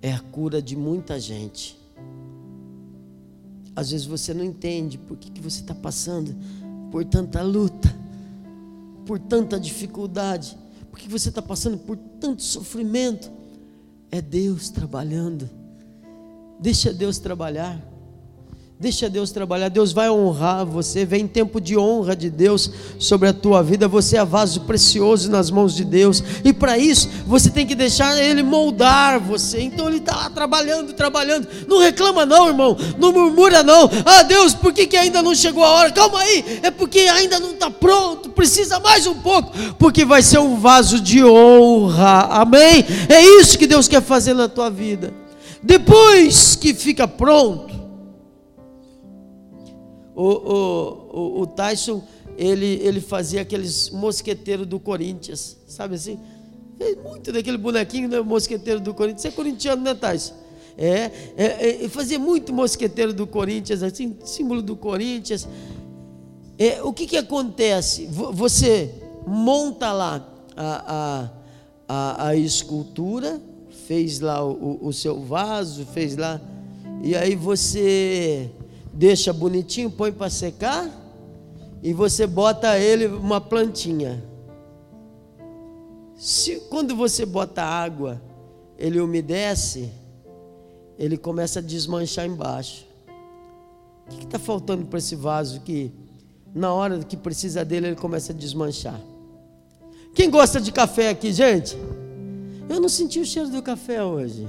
é 0.04 0.12
a 0.12 0.20
cura 0.20 0.62
de 0.62 0.76
muita 0.76 1.18
gente. 1.18 1.80
Às 3.74 3.92
vezes 3.92 4.06
você 4.06 4.34
não 4.34 4.44
entende 4.44 4.98
por 4.98 5.16
que, 5.16 5.32
que 5.32 5.40
você 5.40 5.62
está 5.62 5.74
passando 5.74 6.36
por 6.92 7.06
tanta 7.06 7.42
luta, 7.42 7.90
por 9.06 9.18
tanta 9.18 9.58
dificuldade, 9.58 10.58
por 10.92 11.00
que 11.00 11.08
você 11.08 11.30
está 11.30 11.42
passando 11.42 11.78
por 11.78 11.96
tanto 12.20 12.44
sofrimento. 12.44 13.32
É 14.12 14.22
Deus 14.22 14.70
trabalhando. 14.70 15.50
Deixa 16.60 16.94
Deus 16.94 17.18
trabalhar. 17.18 17.82
Deixa 18.80 19.08
Deus 19.08 19.32
trabalhar, 19.32 19.70
Deus 19.70 19.94
vai 19.94 20.10
honrar 20.10 20.66
você. 20.66 21.06
Vem 21.06 21.26
tempo 21.26 21.62
de 21.62 21.78
honra 21.78 22.16
de 22.16 22.30
Deus 22.30 22.70
sobre 23.00 23.30
a 23.30 23.34
tua 23.34 23.64
vida. 23.64 23.88
Você 23.88 24.18
é 24.18 24.26
vaso 24.26 24.62
precioso 24.62 25.32
nas 25.32 25.50
mãos 25.50 25.74
de 25.74 25.86
Deus, 25.86 26.22
e 26.44 26.52
para 26.52 26.78
isso 26.78 27.08
você 27.26 27.50
tem 27.50 27.66
que 27.66 27.76
deixar 27.76 28.20
Ele 28.22 28.44
moldar 28.44 29.22
você. 29.22 29.62
Então 29.62 29.88
Ele 29.88 30.00
está 30.00 30.16
lá 30.16 30.30
trabalhando, 30.30 30.92
trabalhando. 30.94 31.48
Não 31.68 31.80
reclama, 31.80 32.26
não, 32.26 32.48
irmão. 32.48 32.76
Não 33.00 33.14
murmura, 33.14 33.64
não. 33.64 33.90
Ah, 34.06 34.24
Deus, 34.24 34.54
por 34.54 34.74
que, 34.74 34.86
que 34.86 34.98
ainda 34.98 35.22
não 35.22 35.34
chegou 35.34 35.64
a 35.64 35.70
hora? 35.70 35.92
Calma 35.92 36.20
aí, 36.20 36.60
é 36.62 36.72
porque 36.72 37.00
ainda 37.00 37.40
não 37.40 37.52
está 37.52 37.70
pronto. 37.70 38.30
Precisa 38.32 38.80
mais 38.80 39.08
um 39.08 39.16
pouco, 39.16 39.54
porque 39.80 40.04
vai 40.04 40.22
ser 40.22 40.40
um 40.40 40.60
vaso 40.60 41.00
de 41.00 41.24
honra. 41.24 42.28
Amém? 42.32 42.84
É 43.08 43.22
isso 43.40 43.58
que 43.58 43.68
Deus 43.68 43.88
quer 43.88 44.02
fazer 44.02 44.34
na 44.34 44.50
tua 44.50 44.70
vida. 44.70 45.14
Depois 45.62 46.58
que 46.58 46.74
fica 46.74 47.08
pronto, 47.08 47.73
o, 50.16 50.28
o, 50.28 51.42
o, 51.42 51.48
Tyson, 51.48 52.04
ele, 52.38 52.80
ele 52.84 53.02
fazia 53.02 53.42
aqueles 53.42 53.90
mosqueteiros 53.90 54.68
do 54.68 54.80
Corinthians, 54.80 55.58
sabe 55.68 55.96
assim? 55.96 56.20
Fez 56.78 56.98
muito 57.02 57.32
daquele 57.32 57.58
bonequinho, 57.58 58.08
né, 58.08 58.20
mosqueteiro 58.22 58.80
do 58.80 58.94
Corinthians. 58.94 59.22
Você 59.22 59.28
é 59.30 59.32
corintiano, 59.32 59.82
né, 59.82 59.94
Tyson? 59.94 60.34
É, 60.78 61.12
é, 61.38 61.86
é, 61.86 61.90
fazia 61.90 62.18
muito 62.18 62.52
mosqueteiro 62.52 63.14
do 63.14 63.28
Corinthians, 63.28 63.84
assim, 63.84 64.18
símbolo 64.24 64.62
do 64.62 64.76
Corinthians. 64.76 65.48
É, 66.58 66.82
o 66.84 66.92
que, 66.94 67.06
que 67.06 67.18
acontece? 67.18 68.08
Você 68.08 68.94
monta 69.26 69.92
lá 69.92 70.28
a, 70.56 70.94
a, 70.94 71.30
a, 71.88 72.28
a 72.30 72.36
escultura, 72.36 73.42
fez 73.88 74.20
lá 74.20 74.44
o, 74.44 74.80
o 74.82 74.94
seu 74.94 75.20
vaso, 75.20 75.86
fez 75.86 76.16
lá, 76.16 76.40
e 77.04 77.16
aí 77.16 77.36
você 77.36 78.50
deixa 78.94 79.34
bonitinho, 79.34 79.90
põe 79.90 80.12
para 80.12 80.30
secar 80.30 80.90
e 81.82 81.92
você 81.92 82.28
bota 82.28 82.78
ele 82.78 83.08
uma 83.08 83.42
plantinha. 83.42 84.24
Se 86.16 86.58
quando 86.70 86.96
você 86.96 87.26
bota 87.26 87.64
água, 87.64 88.22
ele 88.78 89.00
umedece, 89.02 89.92
ele 90.98 91.18
começa 91.18 91.60
a 91.60 91.62
desmanchar 91.62 92.26
embaixo. 92.26 92.86
O 94.06 94.16
que 94.16 94.26
está 94.26 94.38
faltando 94.38 94.86
para 94.86 95.00
esse 95.00 95.16
vaso 95.16 95.62
que 95.62 95.92
na 96.54 96.72
hora 96.72 97.00
que 97.00 97.18
precisa 97.18 97.66
dele 97.66 97.88
ele 97.88 97.96
começa 97.96 98.32
a 98.32 98.36
desmanchar? 98.36 99.00
Quem 100.14 100.30
gosta 100.30 100.62
de 100.62 100.72
café 100.72 101.10
aqui, 101.10 101.34
gente? 101.34 101.76
Eu 102.70 102.80
não 102.80 102.88
senti 102.88 103.20
o 103.20 103.26
cheiro 103.26 103.50
do 103.50 103.62
café 103.62 104.04
hoje. 104.04 104.48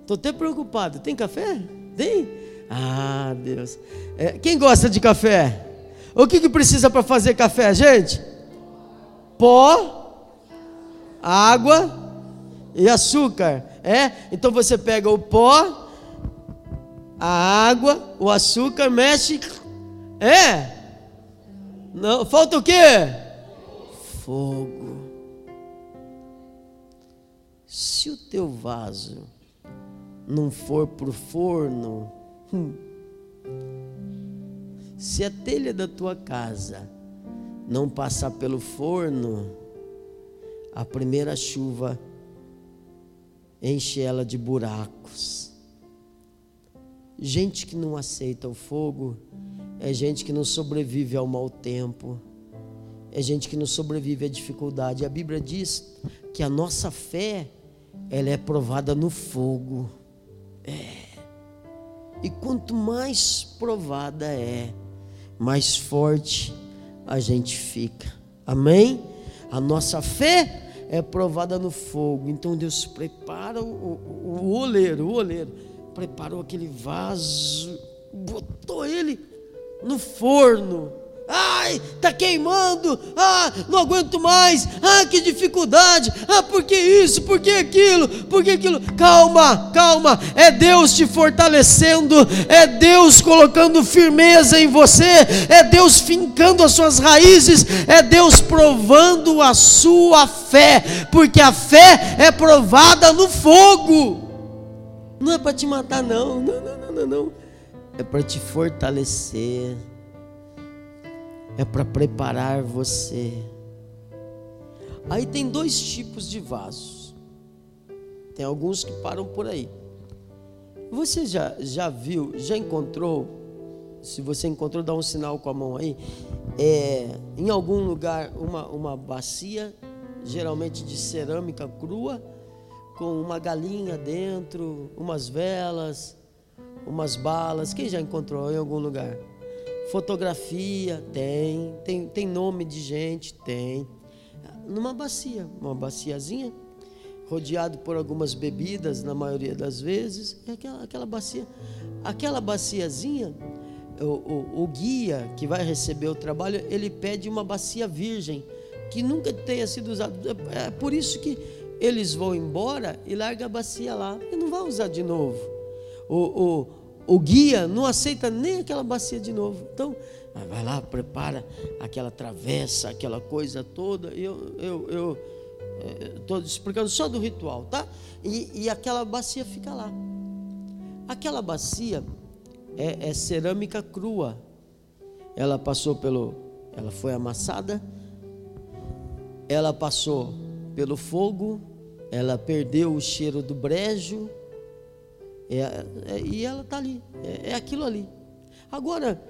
Estou 0.00 0.16
até 0.16 0.32
preocupado. 0.32 0.98
Tem 0.98 1.14
café? 1.14 1.62
Tem? 1.96 2.28
Ah, 2.68 3.34
Deus. 3.36 3.78
É, 4.18 4.32
quem 4.32 4.58
gosta 4.58 4.88
de 4.88 5.00
café? 5.00 5.66
O 6.14 6.26
que, 6.26 6.40
que 6.40 6.48
precisa 6.48 6.88
para 6.88 7.02
fazer 7.02 7.34
café, 7.34 7.72
gente? 7.74 8.20
Pó, 9.38 10.36
água 11.22 11.90
e 12.74 12.88
açúcar. 12.88 13.64
É? 13.82 14.10
Então 14.32 14.50
você 14.50 14.76
pega 14.76 15.10
o 15.10 15.18
pó, 15.18 15.88
a 17.20 17.68
água, 17.68 18.14
o 18.18 18.30
açúcar, 18.30 18.90
mexe. 18.90 19.40
É? 20.18 20.74
Não, 21.94 22.24
falta 22.24 22.58
o 22.58 22.62
quê? 22.62 22.72
Fogo. 24.24 24.96
Se 27.66 28.10
o 28.10 28.16
teu 28.16 28.48
vaso 28.48 29.24
não 30.26 30.50
for 30.50 30.86
para 30.86 31.08
o 31.08 31.12
forno, 31.12 32.10
Hum. 32.52 32.72
Se 34.96 35.24
a 35.24 35.30
telha 35.30 35.74
da 35.74 35.86
tua 35.86 36.16
casa 36.16 36.88
não 37.68 37.88
passar 37.88 38.30
pelo 38.30 38.58
forno, 38.58 39.50
a 40.72 40.84
primeira 40.84 41.34
chuva 41.36 41.98
enche 43.60 44.00
ela 44.00 44.24
de 44.24 44.38
buracos. 44.38 45.52
Gente 47.18 47.66
que 47.66 47.74
não 47.74 47.96
aceita 47.96 48.48
o 48.48 48.54
fogo 48.54 49.16
é 49.80 49.92
gente 49.92 50.24
que 50.24 50.32
não 50.32 50.44
sobrevive 50.44 51.16
ao 51.16 51.26
mau 51.26 51.48
tempo, 51.48 52.20
é 53.10 53.20
gente 53.22 53.48
que 53.48 53.56
não 53.56 53.66
sobrevive 53.66 54.26
à 54.26 54.28
dificuldade. 54.28 55.04
A 55.04 55.08
Bíblia 55.08 55.40
diz 55.40 55.98
que 56.34 56.42
a 56.42 56.48
nossa 56.48 56.90
fé 56.90 57.48
ela 58.10 58.28
é 58.28 58.36
provada 58.36 58.94
no 58.94 59.08
fogo. 59.10 59.90
É. 60.64 61.05
E 62.26 62.30
quanto 62.30 62.74
mais 62.74 63.44
provada 63.56 64.26
é, 64.26 64.74
mais 65.38 65.76
forte 65.76 66.52
a 67.06 67.20
gente 67.20 67.56
fica. 67.56 68.12
Amém? 68.44 69.00
A 69.48 69.60
nossa 69.60 70.02
fé 70.02 70.86
é 70.90 71.00
provada 71.00 71.56
no 71.56 71.70
fogo. 71.70 72.28
Então 72.28 72.56
Deus 72.56 72.84
prepara 72.84 73.62
o, 73.62 73.68
o, 73.68 74.40
o 74.42 74.58
oleiro, 74.58 75.06
o 75.06 75.12
oleiro 75.12 75.52
preparou 75.94 76.40
aquele 76.40 76.66
vaso, 76.66 77.78
botou 78.12 78.84
ele 78.84 79.20
no 79.84 79.96
forno 79.96 80.90
Ai, 81.66 81.82
tá 82.00 82.12
queimando. 82.12 82.98
Ah, 83.16 83.52
não 83.68 83.80
aguento 83.80 84.20
mais. 84.20 84.68
Ah, 84.80 85.04
que 85.04 85.20
dificuldade. 85.20 86.12
Ah, 86.28 86.40
por 86.40 86.62
que 86.62 86.76
isso? 86.76 87.22
Por 87.22 87.40
que 87.40 87.50
aquilo? 87.50 88.08
Por 88.08 88.44
que 88.44 88.52
aquilo? 88.52 88.80
Calma, 88.96 89.72
calma. 89.74 90.18
É 90.36 90.52
Deus 90.52 90.94
te 90.94 91.06
fortalecendo. 91.06 92.16
É 92.48 92.68
Deus 92.68 93.20
colocando 93.20 93.82
firmeza 93.82 94.60
em 94.60 94.68
você. 94.68 95.26
É 95.48 95.64
Deus 95.64 95.98
fincando 96.00 96.62
as 96.62 96.70
suas 96.70 97.00
raízes. 97.00 97.66
É 97.88 98.00
Deus 98.00 98.40
provando 98.40 99.42
a 99.42 99.52
sua 99.52 100.28
fé. 100.28 101.08
Porque 101.10 101.40
a 101.40 101.52
fé 101.52 102.16
é 102.16 102.30
provada 102.30 103.12
no 103.12 103.28
fogo. 103.28 104.22
Não 105.18 105.32
é 105.32 105.38
para 105.38 105.52
te 105.52 105.66
matar, 105.66 106.02
não. 106.02 106.40
Não, 106.40 106.60
não, 106.60 106.78
não, 106.78 106.92
não. 106.92 107.06
não. 107.06 107.32
É 107.98 108.04
para 108.04 108.22
te 108.22 108.38
fortalecer 108.38 109.76
é 111.58 111.64
para 111.64 111.84
preparar 111.84 112.62
você. 112.62 113.32
Aí 115.08 115.24
tem 115.24 115.48
dois 115.48 115.80
tipos 115.80 116.28
de 116.28 116.40
vasos. 116.40 117.14
Tem 118.34 118.44
alguns 118.44 118.84
que 118.84 118.92
param 119.00 119.24
por 119.24 119.46
aí. 119.46 119.68
Você 120.90 121.26
já, 121.26 121.54
já 121.58 121.88
viu, 121.88 122.32
já 122.36 122.56
encontrou? 122.56 123.26
Se 124.02 124.20
você 124.20 124.46
encontrou, 124.46 124.82
dá 124.82 124.94
um 124.94 125.02
sinal 125.02 125.38
com 125.38 125.50
a 125.50 125.54
mão 125.54 125.76
aí. 125.76 125.96
É, 126.58 127.08
em 127.36 127.50
algum 127.50 127.80
lugar, 127.80 128.30
uma, 128.36 128.66
uma 128.68 128.96
bacia, 128.96 129.74
geralmente 130.24 130.84
de 130.84 130.96
cerâmica 130.96 131.66
crua, 131.66 132.22
com 132.96 133.20
uma 133.20 133.38
galinha 133.38 133.96
dentro, 133.96 134.90
umas 134.96 135.28
velas, 135.28 136.16
umas 136.86 137.16
balas. 137.16 137.74
Quem 137.74 137.88
já 137.88 138.00
encontrou 138.00 138.52
em 138.52 138.56
algum 138.56 138.78
lugar? 138.78 139.16
Fotografia 139.90 141.02
tem, 141.12 141.74
tem, 141.84 142.08
tem 142.08 142.26
nome 142.26 142.64
de 142.64 142.80
gente, 142.80 143.34
tem. 143.34 143.86
Numa 144.66 144.92
bacia, 144.92 145.46
uma 145.60 145.74
baciazinha, 145.74 146.52
rodeado 147.28 147.78
por 147.78 147.96
algumas 147.96 148.34
bebidas, 148.34 149.02
na 149.02 149.14
maioria 149.14 149.54
das 149.54 149.80
vezes, 149.80 150.36
é 150.46 150.52
aquela, 150.52 150.82
aquela 150.82 151.06
bacia. 151.06 151.46
Aquela 152.02 152.40
baciazinha, 152.40 153.34
o, 154.00 154.04
o, 154.04 154.62
o 154.64 154.66
guia 154.66 155.30
que 155.36 155.46
vai 155.46 155.64
receber 155.64 156.08
o 156.08 156.14
trabalho, 156.14 156.64
ele 156.68 156.90
pede 156.90 157.28
uma 157.28 157.44
bacia 157.44 157.86
virgem, 157.86 158.44
que 158.90 159.02
nunca 159.02 159.32
tenha 159.32 159.66
sido 159.66 159.88
usada. 159.88 160.14
É, 160.52 160.66
é 160.66 160.70
por 160.70 160.92
isso 160.92 161.20
que 161.20 161.38
eles 161.80 162.14
vão 162.14 162.34
embora 162.34 162.98
e 163.06 163.14
larga 163.14 163.46
a 163.46 163.48
bacia 163.48 163.94
lá, 163.94 164.18
e 164.32 164.36
não 164.36 164.50
vai 164.50 164.62
usar 164.62 164.88
de 164.88 165.02
novo. 165.02 165.38
O, 166.08 166.16
o, 166.16 166.66
o 167.06 167.18
guia 167.18 167.68
não 167.68 167.86
aceita 167.86 168.28
nem 168.28 168.60
aquela 168.60 168.82
bacia 168.82 169.20
de 169.20 169.32
novo. 169.32 169.66
Então, 169.72 169.94
vai 170.48 170.64
lá, 170.64 170.82
prepara 170.82 171.46
aquela 171.80 172.10
travessa, 172.10 172.90
aquela 172.90 173.20
coisa 173.20 173.62
toda. 173.62 174.08
Eu 174.08 174.54
eu 174.58 174.88
eu 174.90 175.18
estou 176.16 176.38
é, 176.38 176.40
explicando 176.40 176.88
só 176.88 177.08
do 177.08 177.18
ritual, 177.18 177.64
tá? 177.70 177.86
E, 178.24 178.50
e, 178.54 178.68
aquela 178.68 179.04
bacia 179.04 179.44
fica 179.44 179.72
lá. 179.72 179.90
Aquela 181.06 181.40
bacia 181.40 182.02
é, 182.76 183.08
é 183.08 183.14
cerâmica 183.14 183.82
crua. 183.82 184.36
Ela 185.36 185.58
passou 185.58 185.94
pelo, 185.94 186.34
ela 186.76 186.90
foi 186.90 187.12
amassada. 187.12 187.80
Ela 189.48 189.72
passou 189.72 190.34
pelo 190.74 190.96
fogo. 190.96 191.60
Ela 192.10 192.36
perdeu 192.36 192.94
o 192.94 193.00
cheiro 193.00 193.42
do 193.42 193.54
brejo 193.54 194.28
é, 195.48 195.84
é, 196.06 196.20
e 196.20 196.44
ela 196.44 196.62
está 196.62 196.78
ali, 196.78 197.02
é, 197.22 197.50
é, 197.50 197.54
aquilo 197.54 197.84
ali. 197.84 198.08
Agora, 198.70 199.20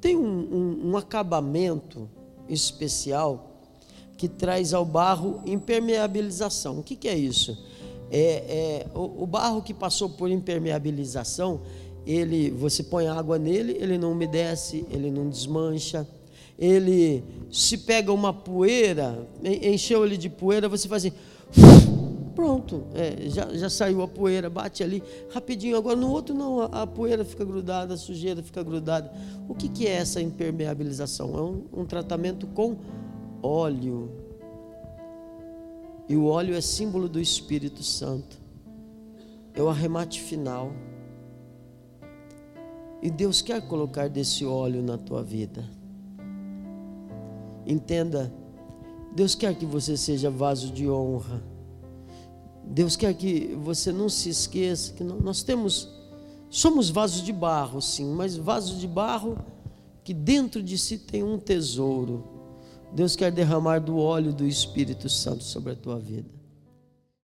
tem 0.00 0.16
um, 0.16 0.22
um, 0.22 0.90
um, 0.90 0.96
acabamento 0.96 2.08
especial 2.48 3.60
que 4.16 4.28
traz 4.28 4.74
ao 4.74 4.84
barro 4.84 5.40
impermeabilização. 5.46 6.78
O 6.78 6.82
que, 6.82 6.94
que 6.94 7.08
é 7.08 7.16
isso? 7.16 7.56
É, 8.10 8.20
é 8.20 8.86
o, 8.94 9.22
o, 9.22 9.26
barro 9.26 9.62
que 9.62 9.72
passou 9.72 10.10
por 10.10 10.30
impermeabilização, 10.30 11.60
ele, 12.06 12.50
você 12.50 12.82
põe 12.82 13.06
água 13.06 13.38
nele, 13.38 13.76
ele 13.80 13.96
não 13.96 14.12
umedece, 14.12 14.84
ele 14.90 15.10
não 15.10 15.28
desmancha. 15.28 16.06
Ele 16.58 17.24
se 17.50 17.78
pega 17.78 18.12
uma 18.12 18.32
poeira, 18.32 19.26
encheu 19.42 20.04
ele 20.04 20.16
de 20.16 20.28
poeira, 20.28 20.68
você 20.68 20.86
faz 20.86 21.04
assim 21.04 21.16
pronto, 22.34 22.84
é, 22.94 23.28
já, 23.28 23.52
já 23.52 23.70
saiu 23.70 24.02
a 24.02 24.08
poeira, 24.08 24.50
bate 24.50 24.82
ali 24.82 25.02
rapidinho. 25.32 25.76
Agora 25.76 25.96
no 25.96 26.10
outro 26.10 26.34
não, 26.34 26.60
a, 26.60 26.82
a 26.82 26.86
poeira 26.86 27.24
fica 27.24 27.44
grudada, 27.44 27.94
a 27.94 27.96
sujeira 27.96 28.42
fica 28.42 28.62
grudada. 28.62 29.12
O 29.48 29.54
que, 29.54 29.68
que 29.68 29.86
é 29.86 29.92
essa 29.92 30.20
impermeabilização? 30.20 31.36
É 31.36 31.42
um, 31.42 31.82
um 31.82 31.84
tratamento 31.84 32.46
com 32.48 32.76
óleo. 33.42 34.10
E 36.08 36.16
o 36.16 36.26
óleo 36.26 36.54
é 36.54 36.60
símbolo 36.60 37.08
do 37.08 37.20
Espírito 37.20 37.82
Santo. 37.82 38.40
É 39.54 39.62
o 39.62 39.68
arremate 39.68 40.20
final. 40.20 40.72
E 43.02 43.10
Deus 43.10 43.42
quer 43.42 43.60
colocar 43.66 44.08
desse 44.08 44.44
óleo 44.44 44.82
na 44.82 44.96
tua 44.96 45.22
vida. 45.22 45.68
Entenda, 47.66 48.32
Deus 49.14 49.34
quer 49.34 49.54
que 49.54 49.66
você 49.66 49.96
seja 49.96 50.30
vaso 50.30 50.72
de 50.72 50.88
honra. 50.88 51.42
Deus 52.64 52.96
quer 52.96 53.14
que 53.14 53.54
você 53.62 53.92
não 53.92 54.08
se 54.08 54.28
esqueça 54.28 54.92
que 54.92 55.04
nós 55.04 55.42
temos, 55.42 55.88
somos 56.48 56.90
vasos 56.90 57.22
de 57.22 57.32
barro, 57.32 57.80
sim, 57.80 58.12
mas 58.12 58.36
vasos 58.36 58.80
de 58.80 58.86
barro 58.86 59.38
que 60.04 60.14
dentro 60.14 60.62
de 60.62 60.76
si 60.78 60.98
tem 60.98 61.22
um 61.22 61.38
tesouro. 61.38 62.24
Deus 62.92 63.16
quer 63.16 63.32
derramar 63.32 63.78
do 63.78 63.96
óleo 63.98 64.32
do 64.32 64.46
Espírito 64.46 65.08
Santo 65.08 65.44
sobre 65.44 65.72
a 65.72 65.76
tua 65.76 65.98
vida. 65.98 66.41